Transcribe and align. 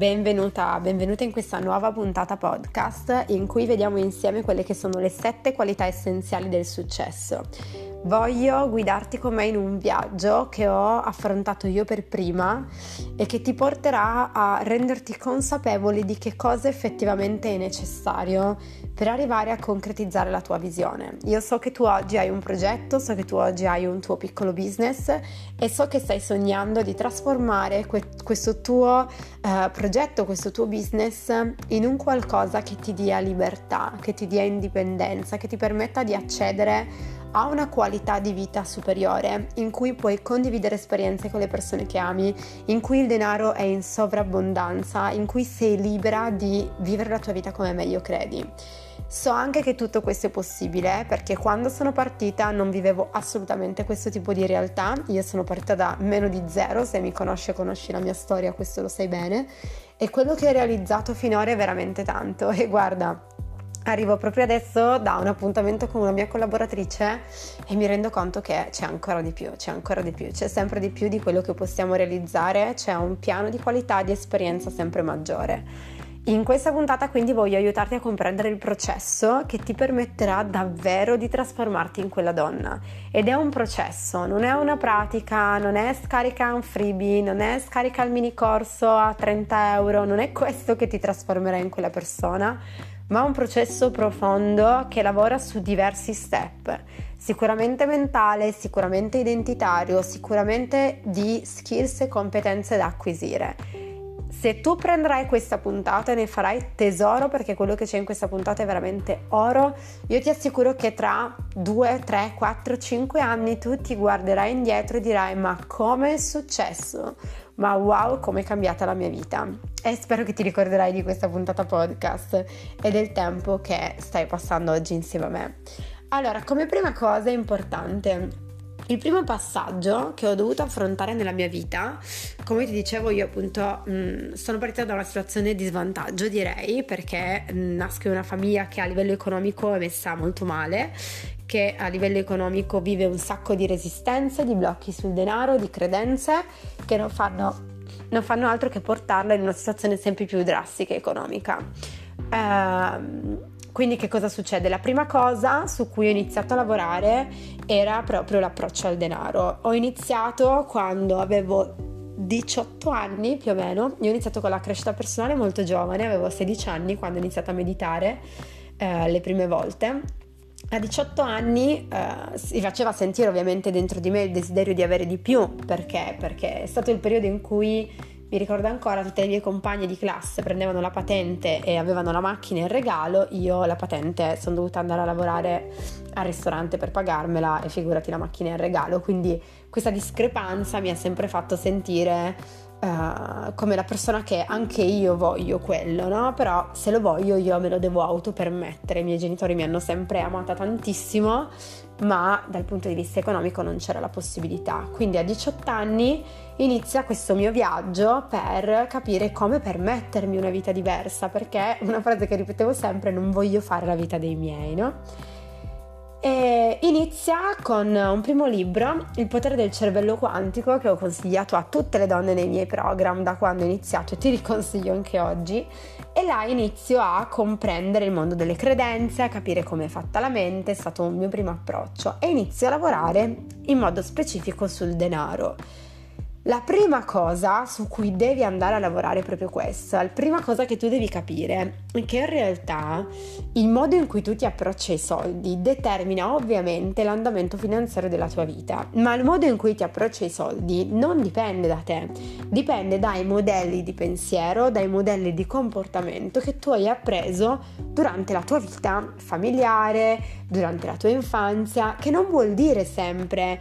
benvenuta, 0.00 0.80
benvenuta 0.80 1.24
in 1.24 1.30
questa 1.30 1.58
nuova 1.58 1.92
puntata 1.92 2.38
podcast 2.38 3.26
in 3.26 3.46
cui 3.46 3.66
vediamo 3.66 3.98
insieme 3.98 4.40
quelle 4.40 4.64
che 4.64 4.72
sono 4.72 4.98
le 4.98 5.10
sette 5.10 5.52
qualità 5.52 5.84
essenziali 5.84 6.48
del 6.48 6.64
successo. 6.64 7.89
Voglio 8.02 8.70
guidarti 8.70 9.18
con 9.18 9.34
me 9.34 9.44
in 9.44 9.56
un 9.56 9.76
viaggio 9.76 10.48
che 10.48 10.66
ho 10.66 11.00
affrontato 11.00 11.66
io 11.66 11.84
per 11.84 12.02
prima 12.08 12.66
e 13.14 13.26
che 13.26 13.42
ti 13.42 13.52
porterà 13.52 14.32
a 14.32 14.62
renderti 14.62 15.18
consapevoli 15.18 16.06
di 16.06 16.16
che 16.16 16.34
cosa 16.34 16.68
effettivamente 16.68 17.54
è 17.54 17.58
necessario 17.58 18.56
per 18.94 19.08
arrivare 19.08 19.50
a 19.50 19.58
concretizzare 19.58 20.30
la 20.30 20.40
tua 20.40 20.56
visione. 20.56 21.18
Io 21.24 21.40
so 21.40 21.58
che 21.58 21.72
tu 21.72 21.84
oggi 21.84 22.16
hai 22.16 22.30
un 22.30 22.38
progetto, 22.38 22.98
so 22.98 23.14
che 23.14 23.26
tu 23.26 23.36
oggi 23.36 23.66
hai 23.66 23.84
un 23.84 24.00
tuo 24.00 24.16
piccolo 24.16 24.54
business 24.54 25.14
e 25.58 25.68
so 25.68 25.86
che 25.86 25.98
stai 25.98 26.20
sognando 26.20 26.80
di 26.80 26.94
trasformare 26.94 27.84
que- 27.84 28.08
questo 28.24 28.62
tuo 28.62 29.06
uh, 29.42 29.70
progetto, 29.70 30.24
questo 30.24 30.50
tuo 30.50 30.66
business 30.66 31.30
in 31.68 31.84
un 31.84 31.98
qualcosa 31.98 32.62
che 32.62 32.76
ti 32.76 32.94
dia 32.94 33.20
libertà, 33.20 33.92
che 34.00 34.14
ti 34.14 34.26
dia 34.26 34.42
indipendenza, 34.42 35.36
che 35.36 35.48
ti 35.48 35.58
permetta 35.58 36.02
di 36.02 36.14
accedere 36.14 37.18
a 37.32 37.46
una 37.46 37.68
qualità 37.68 38.18
di 38.18 38.32
vita 38.32 38.64
superiore, 38.64 39.48
in 39.54 39.70
cui 39.70 39.94
puoi 39.94 40.22
condividere 40.22 40.74
esperienze 40.74 41.30
con 41.30 41.40
le 41.40 41.48
persone 41.48 41.86
che 41.86 41.98
ami, 41.98 42.34
in 42.66 42.80
cui 42.80 43.00
il 43.00 43.06
denaro 43.06 43.52
è 43.52 43.62
in 43.62 43.82
sovrabbondanza, 43.82 45.10
in 45.10 45.26
cui 45.26 45.44
sei 45.44 45.80
libera 45.80 46.30
di 46.30 46.68
vivere 46.78 47.10
la 47.10 47.18
tua 47.18 47.32
vita 47.32 47.52
come 47.52 47.72
meglio 47.72 48.00
credi. 48.00 48.48
So 49.06 49.30
anche 49.30 49.60
che 49.60 49.74
tutto 49.74 50.02
questo 50.02 50.28
è 50.28 50.30
possibile 50.30 51.04
perché 51.08 51.36
quando 51.36 51.68
sono 51.68 51.90
partita 51.90 52.52
non 52.52 52.70
vivevo 52.70 53.08
assolutamente 53.10 53.84
questo 53.84 54.08
tipo 54.08 54.32
di 54.32 54.46
realtà. 54.46 54.94
Io 55.08 55.22
sono 55.22 55.42
partita 55.42 55.74
da 55.74 55.96
meno 55.98 56.28
di 56.28 56.40
zero, 56.46 56.84
se 56.84 57.00
mi 57.00 57.10
conosci 57.10 57.52
conosci 57.52 57.90
la 57.90 57.98
mia 57.98 58.14
storia, 58.14 58.52
questo 58.52 58.82
lo 58.82 58.88
sai 58.88 59.08
bene. 59.08 59.46
E 59.96 60.08
quello 60.10 60.34
che 60.34 60.48
ho 60.48 60.52
realizzato 60.52 61.12
finora 61.12 61.50
è 61.50 61.56
veramente 61.56 62.04
tanto. 62.04 62.50
E 62.60 62.68
guarda, 62.68 63.26
Arrivo 63.84 64.18
proprio 64.18 64.44
adesso 64.44 64.98
da 64.98 65.16
un 65.16 65.26
appuntamento 65.26 65.86
con 65.88 66.02
una 66.02 66.10
mia 66.10 66.28
collaboratrice 66.28 67.20
e 67.66 67.74
mi 67.76 67.86
rendo 67.86 68.10
conto 68.10 68.42
che 68.42 68.68
c'è 68.70 68.84
ancora 68.84 69.22
di 69.22 69.32
più, 69.32 69.50
c'è 69.56 69.70
ancora 69.70 70.02
di 70.02 70.12
più, 70.12 70.30
c'è 70.30 70.48
sempre 70.48 70.80
di 70.80 70.90
più 70.90 71.08
di 71.08 71.18
quello 71.18 71.40
che 71.40 71.54
possiamo 71.54 71.94
realizzare, 71.94 72.74
c'è 72.74 72.94
un 72.94 73.18
piano 73.18 73.48
di 73.48 73.58
qualità, 73.58 74.02
di 74.02 74.12
esperienza 74.12 74.68
sempre 74.68 75.00
maggiore. 75.00 75.98
In 76.24 76.44
questa 76.44 76.70
puntata 76.70 77.08
quindi 77.08 77.32
voglio 77.32 77.56
aiutarti 77.56 77.94
a 77.94 78.00
comprendere 78.00 78.50
il 78.50 78.58
processo 78.58 79.44
che 79.46 79.56
ti 79.56 79.72
permetterà 79.72 80.42
davvero 80.42 81.16
di 81.16 81.30
trasformarti 81.30 82.00
in 82.00 82.10
quella 82.10 82.32
donna. 82.32 82.78
Ed 83.10 83.26
è 83.26 83.32
un 83.32 83.48
processo, 83.48 84.26
non 84.26 84.44
è 84.44 84.52
una 84.52 84.76
pratica, 84.76 85.56
non 85.56 85.76
è 85.76 85.94
scarica 85.94 86.52
un 86.52 86.62
freebie, 86.62 87.22
non 87.22 87.40
è 87.40 87.58
scarica 87.58 88.04
il 88.04 88.12
mini 88.12 88.34
corso 88.34 88.90
a 88.90 89.14
30 89.14 89.74
euro, 89.76 90.04
non 90.04 90.18
è 90.18 90.30
questo 90.30 90.76
che 90.76 90.86
ti 90.86 90.98
trasformerà 90.98 91.56
in 91.56 91.70
quella 91.70 91.90
persona, 91.90 92.60
ma 93.10 93.22
un 93.22 93.32
processo 93.32 93.90
profondo 93.90 94.86
che 94.88 95.02
lavora 95.02 95.38
su 95.38 95.60
diversi 95.60 96.14
step, 96.14 96.80
sicuramente 97.16 97.84
mentale, 97.84 98.52
sicuramente 98.52 99.18
identitario, 99.18 100.00
sicuramente 100.02 101.00
di 101.04 101.42
skills 101.44 102.02
e 102.02 102.08
competenze 102.08 102.76
da 102.76 102.86
acquisire. 102.86 103.56
Se 104.30 104.60
tu 104.60 104.76
prenderai 104.76 105.26
questa 105.26 105.58
puntata 105.58 106.12
e 106.12 106.14
ne 106.14 106.28
farai 106.28 106.68
tesoro 106.76 107.28
perché 107.28 107.54
quello 107.54 107.74
che 107.74 107.84
c'è 107.84 107.98
in 107.98 108.04
questa 108.04 108.28
puntata 108.28 108.62
è 108.62 108.66
veramente 108.66 109.24
oro, 109.30 109.74
io 110.06 110.20
ti 110.20 110.30
assicuro 110.30 110.76
che 110.76 110.94
tra 110.94 111.34
2, 111.52 112.02
3, 112.04 112.32
4, 112.36 112.78
5 112.78 113.20
anni 113.20 113.58
tu 113.58 113.76
ti 113.76 113.96
guarderai 113.96 114.52
indietro 114.52 114.98
e 114.98 115.00
dirai 115.00 115.34
ma 115.34 115.58
come 115.66 116.14
è 116.14 116.16
successo? 116.16 117.16
Ma 117.60 117.74
wow 117.76 118.20
come 118.20 118.40
è 118.40 118.44
cambiata 118.44 118.84
la 118.84 118.94
mia 118.94 119.08
vita 119.08 119.46
e 119.82 119.94
spero 119.94 120.24
che 120.24 120.32
ti 120.32 120.42
ricorderai 120.42 120.92
di 120.92 121.02
questa 121.02 121.28
puntata 121.28 121.64
podcast 121.64 122.44
e 122.82 122.90
del 122.90 123.12
tempo 123.12 123.60
che 123.60 123.94
stai 123.98 124.26
passando 124.26 124.72
oggi 124.72 124.94
insieme 124.94 125.26
a 125.26 125.28
me. 125.28 125.56
Allora, 126.08 126.42
come 126.42 126.66
prima 126.66 126.92
cosa 126.92 127.30
importante, 127.30 128.49
il 128.86 128.98
primo 128.98 129.22
passaggio 129.24 130.12
che 130.14 130.26
ho 130.26 130.34
dovuto 130.34 130.62
affrontare 130.62 131.14
nella 131.14 131.32
mia 131.32 131.48
vita, 131.48 131.98
come 132.44 132.66
ti 132.66 132.72
dicevo 132.72 133.10
io 133.10 133.26
appunto 133.26 133.82
mh, 133.84 133.92
mm, 133.92 134.32
sono 134.32 134.58
partita 134.58 134.84
da 134.84 134.94
una 134.94 135.04
situazione 135.04 135.54
di 135.54 135.66
svantaggio 135.66 136.28
direi 136.28 136.84
perché 136.84 137.44
nasco 137.52 138.06
in 138.08 138.14
una 138.14 138.22
famiglia 138.22 138.68
che 138.68 138.80
a 138.80 138.86
livello 138.86 139.12
economico 139.12 139.74
è 139.74 139.78
messa 139.78 140.14
molto 140.14 140.44
male 140.44 140.92
che 141.50 141.74
a 141.76 141.88
livello 141.88 142.18
economico 142.18 142.80
vive 142.80 143.06
un 143.06 143.18
sacco 143.18 143.56
di 143.56 143.66
resistenze, 143.66 144.44
di 144.44 144.54
blocchi 144.54 144.92
sul 144.92 145.12
denaro, 145.12 145.56
di 145.56 145.68
credenze 145.68 146.44
che 146.86 146.96
non 146.96 147.10
fanno, 147.10 147.80
non 148.10 148.22
fanno 148.22 148.46
altro 148.46 148.68
che 148.68 148.80
portarla 148.80 149.34
in 149.34 149.40
una 149.40 149.52
situazione 149.52 149.96
sempre 149.96 150.26
più 150.26 150.44
drastica 150.44 150.94
economica. 150.94 151.58
Ehm, 152.30 153.58
quindi 153.72 153.96
che 153.96 154.08
cosa 154.08 154.28
succede? 154.28 154.68
La 154.68 154.78
prima 154.78 155.06
cosa 155.06 155.66
su 155.66 155.88
cui 155.88 156.08
ho 156.08 156.10
iniziato 156.10 156.52
a 156.52 156.56
lavorare 156.56 157.28
era 157.66 158.02
proprio 158.02 158.40
l'approccio 158.40 158.88
al 158.88 158.96
denaro. 158.96 159.58
Ho 159.62 159.72
iniziato 159.72 160.66
quando 160.68 161.18
avevo 161.18 161.74
18 162.16 162.90
anni 162.90 163.36
più 163.36 163.52
o 163.52 163.54
meno, 163.54 163.96
io 164.00 164.08
ho 164.08 164.10
iniziato 164.10 164.40
con 164.40 164.50
la 164.50 164.60
crescita 164.60 164.92
personale 164.92 165.34
molto 165.34 165.62
giovane, 165.62 166.06
avevo 166.06 166.28
16 166.28 166.68
anni 166.68 166.96
quando 166.96 167.18
ho 167.18 167.20
iniziato 167.22 167.50
a 167.50 167.54
meditare 167.54 168.20
eh, 168.76 169.10
le 169.10 169.20
prime 169.20 169.46
volte 169.46 170.18
a 170.68 170.78
18 170.78 171.22
anni 171.22 171.88
uh, 171.90 172.36
si 172.36 172.60
faceva 172.60 172.92
sentire 172.92 173.28
ovviamente 173.28 173.72
dentro 173.72 173.98
di 173.98 174.10
me 174.10 174.22
il 174.22 174.30
desiderio 174.30 174.74
di 174.74 174.82
avere 174.82 175.06
di 175.06 175.18
più, 175.18 175.56
perché? 175.66 176.14
Perché 176.18 176.62
è 176.62 176.66
stato 176.66 176.90
il 176.90 176.98
periodo 176.98 177.26
in 177.26 177.40
cui 177.40 177.90
mi 178.30 178.38
ricordo 178.38 178.68
ancora 178.68 179.02
tutte 179.02 179.22
le 179.22 179.26
mie 179.26 179.40
compagne 179.40 179.86
di 179.86 179.98
classe 179.98 180.42
prendevano 180.42 180.80
la 180.80 180.90
patente 180.90 181.60
e 181.64 181.76
avevano 181.76 182.12
la 182.12 182.20
macchina 182.20 182.60
in 182.60 182.68
regalo, 182.68 183.26
io 183.30 183.64
la 183.64 183.74
patente 183.74 184.36
sono 184.36 184.54
dovuta 184.54 184.78
andare 184.78 185.00
a 185.00 185.04
lavorare 185.04 185.72
al 186.14 186.24
ristorante 186.24 186.76
per 186.76 186.92
pagarmela 186.92 187.60
e 187.62 187.68
figurati 187.68 188.08
la 188.10 188.18
macchina 188.18 188.50
in 188.50 188.56
regalo, 188.56 189.00
quindi 189.00 189.40
questa 189.68 189.90
discrepanza 189.90 190.78
mi 190.78 190.90
ha 190.90 190.94
sempre 190.94 191.26
fatto 191.26 191.56
sentire 191.56 192.36
uh, 192.80 193.52
come 193.54 193.74
la 193.74 193.84
persona 193.84 194.22
che 194.22 194.44
anche 194.46 194.82
io 194.82 195.16
voglio 195.16 195.58
quello, 195.58 196.08
no? 196.08 196.32
Però 196.34 196.68
se 196.72 196.90
lo 196.90 197.00
voglio 197.00 197.36
io 197.36 197.58
me 197.58 197.68
lo 197.68 197.78
devo 197.78 198.02
autopermettere. 198.02 199.00
I 199.00 199.04
miei 199.04 199.18
genitori 199.18 199.54
mi 199.54 199.62
hanno 199.62 199.80
sempre 199.80 200.20
amata 200.20 200.54
tantissimo, 200.54 201.48
ma 202.02 202.42
dal 202.46 202.64
punto 202.64 202.88
di 202.88 202.94
vista 202.94 203.18
economico 203.18 203.62
non 203.62 203.76
c'era 203.76 204.00
la 204.00 204.08
possibilità. 204.08 204.88
Quindi 204.90 205.16
a 205.18 205.22
18 205.22 205.70
anni 205.70 206.24
inizia 206.56 207.04
questo 207.04 207.34
mio 207.34 207.52
viaggio 207.52 208.26
per 208.28 208.86
capire 208.88 209.32
come 209.32 209.60
permettermi 209.60 210.36
una 210.36 210.50
vita 210.50 210.72
diversa, 210.72 211.28
perché 211.28 211.78
una 211.80 212.00
frase 212.00 212.26
che 212.26 212.36
ripetevo 212.36 212.72
sempre, 212.72 213.10
non 213.10 213.30
voglio 213.30 213.60
fare 213.60 213.86
la 213.86 213.94
vita 213.94 214.18
dei 214.18 214.34
miei, 214.34 214.74
no? 214.74 214.94
E 216.22 216.78
inizia 216.82 217.38
con 217.62 217.94
un 217.94 218.20
primo 218.20 218.44
libro, 218.44 219.06
Il 219.14 219.26
potere 219.26 219.56
del 219.56 219.70
cervello 219.70 220.16
quantico, 220.16 220.76
che 220.76 220.90
ho 220.90 220.96
consigliato 220.96 221.56
a 221.56 221.62
tutte 221.66 221.96
le 221.96 222.06
donne 222.06 222.34
nei 222.34 222.46
miei 222.46 222.66
program 222.66 223.22
da 223.22 223.36
quando 223.36 223.62
ho 223.62 223.66
iniziato 223.66 224.12
e 224.12 224.18
ti 224.18 224.28
riconsiglio 224.28 224.92
anche 224.92 225.18
oggi. 225.18 225.66
E 226.12 226.22
là 226.22 226.44
inizio 226.44 227.00
a 227.00 227.26
comprendere 227.26 228.04
il 228.04 228.12
mondo 228.12 228.34
delle 228.34 228.54
credenze, 228.54 229.22
a 229.22 229.28
capire 229.30 229.62
come 229.62 229.86
è 229.86 229.88
fatta 229.88 230.20
la 230.20 230.28
mente, 230.28 230.72
è 230.72 230.74
stato 230.74 231.04
un 231.04 231.16
mio 231.16 231.28
primo 231.28 231.52
approccio 231.52 232.16
e 232.18 232.28
inizio 232.28 232.66
a 232.66 232.70
lavorare 232.70 233.36
in 233.66 233.78
modo 233.78 234.02
specifico 234.02 234.68
sul 234.68 234.96
denaro. 234.96 235.56
La 236.44 236.62
prima 236.64 237.04
cosa 237.04 237.66
su 237.66 237.86
cui 237.86 238.16
devi 238.16 238.42
andare 238.42 238.74
a 238.74 238.78
lavorare 238.78 239.20
è 239.20 239.22
proprio 239.22 239.50
questa, 239.50 240.02
la 240.02 240.08
prima 240.08 240.40
cosa 240.40 240.64
che 240.64 240.78
tu 240.78 240.88
devi 240.88 241.06
capire 241.06 241.82
è 241.92 242.04
che 242.06 242.16
in 242.16 242.26
realtà 242.30 243.06
il 243.52 243.68
modo 243.68 243.94
in 243.94 244.06
cui 244.06 244.22
tu 244.22 244.34
ti 244.34 244.46
approcci 244.46 244.92
ai 244.92 244.98
soldi 244.98 245.60
determina 245.60 246.32
ovviamente 246.32 247.04
l'andamento 247.04 247.58
finanziario 247.58 248.08
della 248.08 248.26
tua 248.26 248.44
vita, 248.44 248.88
ma 248.94 249.12
il 249.12 249.22
modo 249.22 249.44
in 249.44 249.58
cui 249.58 249.74
ti 249.74 249.82
approcci 249.82 250.24
ai 250.24 250.30
soldi 250.30 250.86
non 250.90 251.20
dipende 251.20 251.68
da 251.68 251.82
te, 251.84 252.08
dipende 252.48 252.98
dai 252.98 253.22
modelli 253.26 253.82
di 253.82 253.92
pensiero, 253.92 254.70
dai 254.70 254.88
modelli 254.88 255.34
di 255.34 255.46
comportamento 255.46 256.40
che 256.40 256.58
tu 256.58 256.70
hai 256.70 256.88
appreso 256.88 257.64
durante 257.76 258.32
la 258.32 258.40
tua 258.40 258.60
vita 258.60 259.12
familiare, 259.14 260.18
durante 260.48 260.86
la 260.86 260.96
tua 260.96 261.10
infanzia, 261.10 261.96
che 262.00 262.10
non 262.10 262.28
vuol 262.30 262.54
dire 262.54 262.86
sempre 262.86 263.60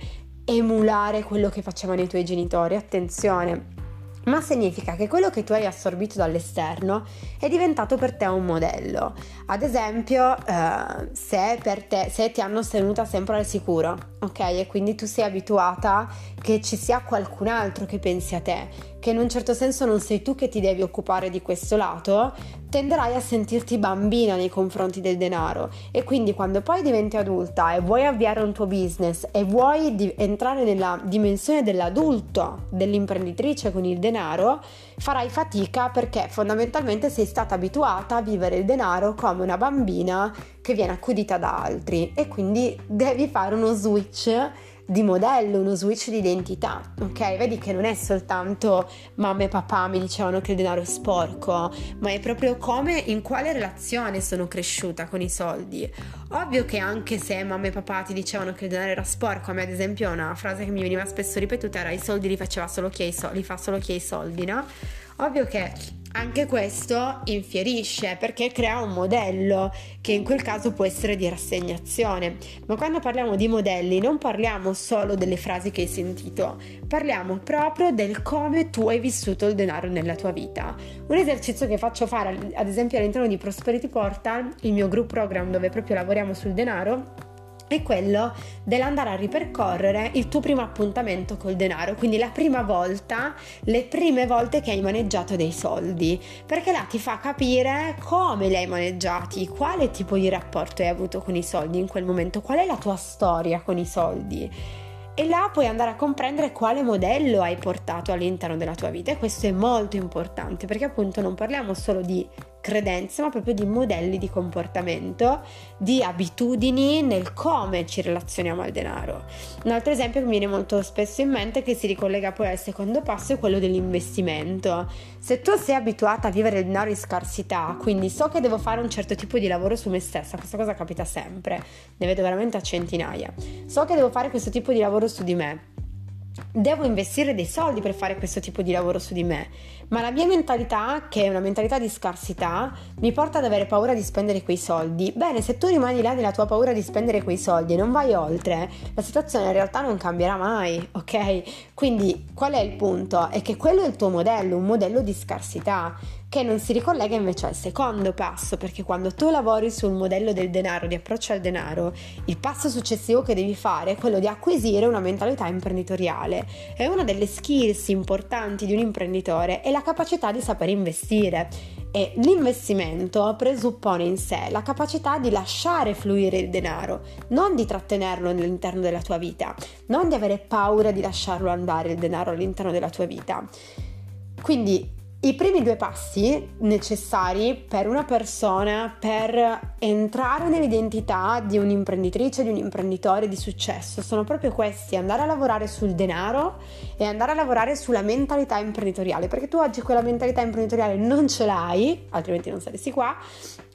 emulare 0.58 1.24
quello 1.24 1.50
che 1.50 1.62
facevano 1.62 2.02
i 2.02 2.08
tuoi 2.08 2.24
genitori, 2.26 2.76
attenzione. 2.76 3.78
Ma 4.26 4.42
significa 4.42 4.96
che 4.96 5.08
quello 5.08 5.30
che 5.30 5.44
tu 5.44 5.54
hai 5.54 5.66
assorbito 5.66 6.18
dall'esterno 6.18 7.06
è 7.40 7.48
diventato 7.48 7.98
per 7.98 8.16
te 8.16 8.26
un 8.26 8.46
modello. 8.46 9.14
Ad 9.48 9.64
esempio, 9.64 10.36
eh, 10.46 11.10
se, 11.14 11.60
te, 11.88 12.10
se 12.12 12.32
ti 12.32 12.42
hanno 12.42 12.64
tenuta 12.64 13.06
sempre 13.06 13.38
al 13.38 13.46
sicuro, 13.46 13.98
ok? 14.20 14.40
E 14.40 14.68
quindi 14.68 14.94
tu 14.94 15.06
sei 15.06 15.24
abituata 15.24 16.08
che 16.40 16.62
ci 16.62 16.76
sia 16.76 17.02
qualcun 17.02 17.48
altro 17.48 17.86
che 17.86 17.98
pensi 17.98 18.36
a 18.36 18.42
te, 18.42 18.68
che 19.00 19.12
in 19.12 19.18
un 19.18 19.30
certo 19.30 19.54
senso 19.54 19.86
non 19.86 20.00
sei 20.00 20.22
tu 20.22 20.36
che 20.36 20.50
ti 20.50 20.60
devi 20.60 20.82
occupare 20.82 21.30
di 21.30 21.42
questo 21.42 21.78
lato, 21.78 22.34
tenderai 22.70 23.16
a 23.16 23.20
sentirti 23.20 23.78
bambina 23.78 24.36
nei 24.36 24.50
confronti 24.50 25.02
del 25.02 25.18
denaro. 25.18 25.72
E 25.92 26.04
quindi 26.04 26.34
quando 26.34 26.62
poi 26.62 26.82
diventi 26.82 27.18
adulta 27.18 27.74
e 27.74 27.80
vuoi 27.80 28.06
avviare 28.06 28.42
un 28.42 28.54
tuo 28.54 28.68
business 28.68 29.26
e 29.32 29.44
vuoi 29.44 29.96
di- 29.96 30.14
entrare 30.18 30.64
nella 30.64 31.00
dimensione 31.04 31.64
dell'adulto, 31.64 32.68
dell'imprenditrice 32.70 33.72
con 33.72 33.86
il 33.86 33.98
denaro, 34.00 34.62
farai 34.98 35.30
fatica 35.30 35.90
perché 35.90 36.28
fondamentalmente 36.30 37.10
sei 37.10 37.26
stata 37.26 37.56
abituata 37.56 38.18
a 38.18 38.22
vivere 38.22 38.58
il 38.58 38.66
denaro 38.66 39.16
come 39.16 39.44
una 39.44 39.58
bambina 39.58 40.34
che 40.62 40.74
viene 40.74 40.92
accudita 40.92 41.38
da 41.38 41.58
altri. 41.64 42.12
E 42.14 42.28
quindi 42.28 42.80
devi 42.86 43.28
fare 43.28 43.56
uno 43.56 43.74
switch 43.74 44.52
di 44.90 45.04
modello, 45.04 45.60
uno 45.60 45.76
switch 45.76 46.10
di 46.10 46.18
identità, 46.18 46.82
ok? 47.00 47.38
Vedi 47.38 47.60
che 47.60 47.74
non 47.74 47.86
è 47.86 47.94
soltanto 47.94 48.90
mamma 49.16 49.44
e 49.44 49.48
papà 49.48 49.88
mi 49.88 50.00
dicevano 50.00 50.42
che 50.42 50.52
il 50.52 50.58
denaro 50.58 50.82
è 50.82 50.86
sporco, 50.86 51.72
ma 52.00 52.10
è 52.10 52.20
proprio 52.20 52.58
come 52.58 52.98
in 52.98 53.22
quale 53.22 53.54
relazione 53.54 54.20
sono 54.20 54.48
cresciuta 54.48 55.06
con 55.06 55.22
i 55.22 55.30
soldi. 55.30 55.88
Ovvio 56.32 56.66
che 56.66 56.80
anche 56.80 57.20
se 57.20 57.44
mamma 57.44 57.68
e 57.68 57.72
papà 57.72 58.02
ti 58.02 58.14
dicevano 58.14 58.54
che 58.54 58.64
il 58.64 58.72
denaro 58.72 58.90
era 58.90 59.04
sporco, 59.04 59.52
a 59.52 59.54
me 59.54 59.62
ad 59.62 59.70
esempio 59.70 60.10
una 60.10 60.34
frase 60.34 60.66
che 60.66 60.72
mi 60.72 60.82
veniva 60.82 61.06
spesso 61.06 61.38
ripetuta 61.38 61.78
era 61.80 61.92
i 61.92 62.00
soldi 62.00 62.28
li 62.28 62.38
solo 62.68 62.90
chi 62.90 63.12
soldi, 63.12 63.38
li 63.38 63.44
fa 63.44 63.58
solo 63.58 63.78
chi 63.78 63.92
ha 63.92 63.96
i 63.96 64.00
soldi, 64.00 64.46
no? 64.46 64.66
Ovvio 65.18 65.46
che 65.46 65.72
anche 66.14 66.46
questo 66.48 67.22
infierisce 67.26 68.18
perché 68.20 68.52
crea 68.52 68.82
un 68.82 68.92
modello 68.92 69.72
che 70.02 70.14
in 70.14 70.24
quel 70.24 70.42
caso 70.42 70.72
può 70.72 70.86
essere 70.86 71.16
di 71.16 71.30
rassegnazione. 71.30 72.38
Ma 72.66 72.76
quando 72.76 73.00
parliamo 73.00 73.36
di 73.36 73.48
modelli 73.48 74.00
non 74.00 74.18
parliamo 74.18 74.74
solo 74.74 75.16
delle 75.16 75.38
frasi 75.38 75.72
che 75.72 75.82
hai 75.82 75.88
sentito, 75.88 76.60
parliamo 76.88 77.38
proprio 77.38 77.92
del 77.92 78.22
come 78.22 78.70
tu 78.70 78.90
hai 78.90 79.00
vissuto 79.00 79.46
il 79.48 79.56
denaro 79.56 79.88
nella 79.88 80.16
tua 80.16 80.32
vita. 80.32 80.76
Un 81.08 81.16
esercizio 81.16 81.68
che 81.68 81.78
faccio 81.78 82.08
fare 82.08 82.52
ad 82.56 82.68
esempio 82.68 82.98
all'interno 82.98 83.28
di 83.28 83.38
Prosperity 83.38 83.88
Portal, 83.88 84.54
il 84.62 84.74
mio 84.74 84.88
group 84.88 85.08
program 85.08 85.52
dove 85.52 85.70
proprio 85.70 85.96
lavoriamo 85.96 86.34
sul 86.34 86.54
denaro, 86.54 87.28
è 87.70 87.84
quello 87.84 88.34
dell'andare 88.64 89.12
a 89.12 89.16
ripercorrere 89.16 90.12
il 90.16 90.28
tuo 90.28 90.40
primo 90.40 90.62
appuntamento 90.62 91.38
col 91.38 91.56
denaro, 91.56 91.96
quindi 91.96 92.18
la 92.18 92.30
prima 92.30 92.64
volta, 92.64 93.36
le 93.62 93.84
prime 93.84 94.26
volte 94.26 94.60
che 94.60 94.72
hai 94.72 94.82
maneggiato 94.82 95.36
dei 95.36 95.52
soldi, 95.52 96.22
perché 96.46 96.72
là 96.72 96.86
ti 96.90 97.00
fa 97.00 97.20
capire 97.20 97.96
come 98.04 98.48
li 98.48 98.56
hai 98.56 98.68
maneggiati, 98.68 99.48
quale 99.48 99.92
tipo 99.92 100.18
di 100.18 100.28
rapporto 100.30 100.82
hai 100.82 100.88
avuto 100.88 101.22
con 101.22 101.36
i 101.36 101.44
soldi 101.44 101.78
in 101.78 101.88
quel 101.88 102.04
momento, 102.04 102.42
qual 102.42 102.58
è 102.58 102.66
la 102.66 102.78
tua 102.78 102.96
storia 102.96 103.62
con 103.62 103.78
i 103.78 103.86
soldi. 103.86 104.50
E 105.14 105.28
là 105.28 105.50
puoi 105.52 105.68
andare 105.68 105.92
a 105.92 105.96
comprendere 105.96 106.54
quale 106.54 106.82
modello 106.82 107.42
hai 107.42 107.58
portato 107.58 108.14
all'interno 108.14 108.56
della 108.56 108.74
tua 108.74 108.90
vita 108.90 109.12
e 109.12 109.18
questo 109.18 109.48
è 109.48 109.52
molto 109.52 109.98
importante 109.98 110.66
perché 110.66 110.86
appunto 110.86 111.20
non 111.20 111.36
parliamo 111.36 111.74
solo 111.74 112.02
di 112.02 112.26
credenze 112.62 113.22
ma 113.22 113.30
proprio 113.30 113.54
di 113.54 113.66
modelli 113.66 114.18
di 114.18 114.30
comportamento, 114.30 115.42
di 115.78 116.04
abitudini 116.04 117.02
nel 117.02 117.34
come 117.34 117.86
ci 117.86 118.02
relazioniamo 118.02 118.62
al 118.62 118.72
denaro. 118.72 119.24
Un 119.64 119.72
altro 119.72 119.92
esempio 119.92 120.20
che 120.20 120.26
mi 120.26 120.38
viene 120.38 120.48
molto 120.48 120.82
spesso 120.82 121.22
in 121.22 121.30
mente 121.30 121.62
che 121.62 121.76
si 121.76 121.88
ricollega 121.88 122.32
poi 122.32 122.48
al 122.48 122.60
secondo 122.60 123.02
passo 123.02 123.34
è 123.34 123.40
quello 123.40 123.60
dell'investimento. 123.60 124.92
Se 125.20 125.42
tu 125.42 125.56
sei 125.56 125.76
abituata 125.76 126.28
a 126.28 126.32
vivere 126.32 126.60
il 126.60 126.66
denaro 126.66 126.90
in 126.90 126.96
scarsità, 126.96 127.78
quindi 127.80 128.10
so 128.10 128.28
che 128.28 128.40
devo 128.42 128.58
fare 128.58 128.82
un 128.82 128.90
certo 128.90 129.16
tipo 129.16 129.40
di 129.40 129.48
lavoro 129.48 129.76
su 129.76 129.90
me 129.90 130.00
stessa, 130.00 130.38
questa 130.38 130.58
cosa 130.58 130.74
capita 130.74 131.06
sempre, 131.06 131.64
ne 131.98 132.06
vedo 132.06 132.22
veramente 132.22 132.58
a 132.58 132.62
centinaia. 132.62 133.34
So 133.66 133.86
che 133.86 133.96
devo 133.96 134.10
fare 134.10 134.30
questo 134.30 134.50
tipo 134.50 134.72
di 134.72 134.80
lavoro 134.80 135.08
su 135.08 135.24
di 135.24 135.36
me. 135.36 135.78
Devo 136.52 136.86
investire 136.86 137.36
dei 137.36 137.46
soldi 137.46 137.82
per 137.82 137.94
fare 137.94 138.16
questo 138.16 138.40
tipo 138.40 138.62
di 138.62 138.72
lavoro 138.72 138.98
su 138.98 139.14
di 139.14 139.24
me, 139.24 139.50
ma 139.90 140.02
la 140.02 140.12
mia 140.12 140.26
mentalità, 140.26 141.08
che 141.10 141.24
è 141.24 141.30
una 141.30 141.40
mentalità 141.40 141.80
di 141.80 141.90
scarsità, 141.90 142.72
mi 143.00 143.12
porta 143.12 143.40
ad 143.40 143.46
avere 143.46 143.66
paura 143.66 143.94
di 143.94 144.02
spendere 144.02 144.44
quei 144.44 144.58
soldi. 144.58 145.12
Bene, 145.16 145.42
se 145.42 145.58
tu 145.58 145.68
rimani 145.68 146.02
là 146.02 146.14
nella 146.14 146.32
tua 146.32 146.46
paura 146.46 146.74
di 146.74 146.82
spendere 146.82 147.24
quei 147.24 147.38
soldi 147.38 147.74
e 147.74 147.78
non 147.78 147.92
vai 147.92 148.14
oltre, 148.14 148.70
la 148.94 149.02
situazione 149.02 149.46
in 149.46 149.54
realtà 149.54 149.82
non 149.82 149.98
cambierà 149.98 150.38
mai, 150.38 150.88
ok? 150.92 151.74
Quindi 151.74 152.28
qual 152.34 152.54
è 152.54 152.60
il 152.60 152.76
punto? 152.76 153.30
È 153.30 153.42
che 153.42 153.58
quello 153.58 153.84
è 153.84 153.88
il 153.88 153.96
tuo 153.96 154.10
modello, 154.10 154.58
un 154.58 154.66
modello 154.66 155.02
di 155.02 155.14
scarsità 155.14 155.96
che 156.30 156.44
non 156.44 156.60
si 156.60 156.74
ricollega 156.74 157.16
invece 157.16 157.48
al 157.48 157.56
secondo 157.56 158.14
passo, 158.14 158.56
perché 158.56 158.84
quando 158.84 159.12
tu 159.12 159.32
lavori 159.32 159.72
sul 159.72 159.94
modello 159.94 160.32
del 160.32 160.52
denaro, 160.52 160.86
di 160.86 160.94
approccio 160.94 161.34
al 161.34 161.42
denaro, 161.42 161.92
il 162.26 162.38
passo 162.38 162.70
successivo 162.70 163.24
che 163.24 163.34
devi 163.34 163.56
fare 163.56 163.92
è 163.92 163.96
quello 163.96 164.20
di 164.20 164.28
acquisire 164.28 164.86
una 164.86 165.00
mentalità 165.00 165.48
imprenditoriale. 165.48 166.46
È 166.76 166.86
una 166.86 167.04
delle 167.04 167.26
skills 167.26 167.88
importanti 167.88 168.68
di 168.68 168.74
un 168.74 168.80
imprenditore 168.80 169.62
è 169.62 169.72
la 169.72 169.82
capacità 169.82 170.32
di 170.32 170.40
saper 170.40 170.70
investire 170.70 171.50
e 171.92 172.14
l'investimento 172.18 173.34
presuppone 173.36 174.04
in 174.04 174.18
sé 174.18 174.50
la 174.52 174.62
capacità 174.62 175.18
di 175.18 175.32
lasciare 175.32 175.96
fluire 175.96 176.38
il 176.38 176.52
denaro, 176.52 177.02
non 177.30 177.56
di 177.56 177.66
trattenerlo 177.66 178.30
all'interno 178.30 178.82
della 178.82 179.02
tua 179.02 179.18
vita, 179.18 179.56
non 179.88 180.10
di 180.10 180.14
avere 180.14 180.38
paura 180.38 180.92
di 180.92 181.02
lasciarlo 181.02 181.50
andare 181.50 181.94
il 181.94 181.98
denaro 181.98 182.30
all'interno 182.30 182.72
della 182.72 182.92
tua 182.92 183.06
vita. 183.06 183.44
Quindi 184.44 184.98
i 185.22 185.34
primi 185.34 185.62
due 185.64 185.76
passi 185.76 186.48
necessari 186.60 187.54
per 187.68 187.90
una 187.90 188.06
persona 188.06 188.96
per 188.98 189.76
entrare 189.78 190.48
nell'identità 190.48 191.42
di 191.42 191.58
un'imprenditrice, 191.58 192.44
di 192.44 192.50
un 192.50 192.56
imprenditore 192.56 193.28
di 193.28 193.36
successo 193.36 194.02
sono 194.02 194.24
proprio 194.24 194.54
questi, 194.54 194.96
andare 194.96 195.24
a 195.24 195.26
lavorare 195.26 195.68
sul 195.68 195.94
denaro 195.94 196.60
e 196.96 197.04
andare 197.04 197.34
a 197.34 197.36
lavorare 197.36 197.76
sulla 197.76 198.02
mentalità 198.02 198.60
imprenditoriale, 198.60 199.28
perché 199.28 199.50
tu 199.50 199.58
oggi 199.58 199.82
quella 199.82 200.02
mentalità 200.02 200.40
imprenditoriale 200.40 200.96
non 200.96 201.28
ce 201.28 201.46
l'hai, 201.46 202.06
altrimenti 202.12 202.50
non 202.50 202.62
saresti 202.62 202.92
qua, 202.92 203.18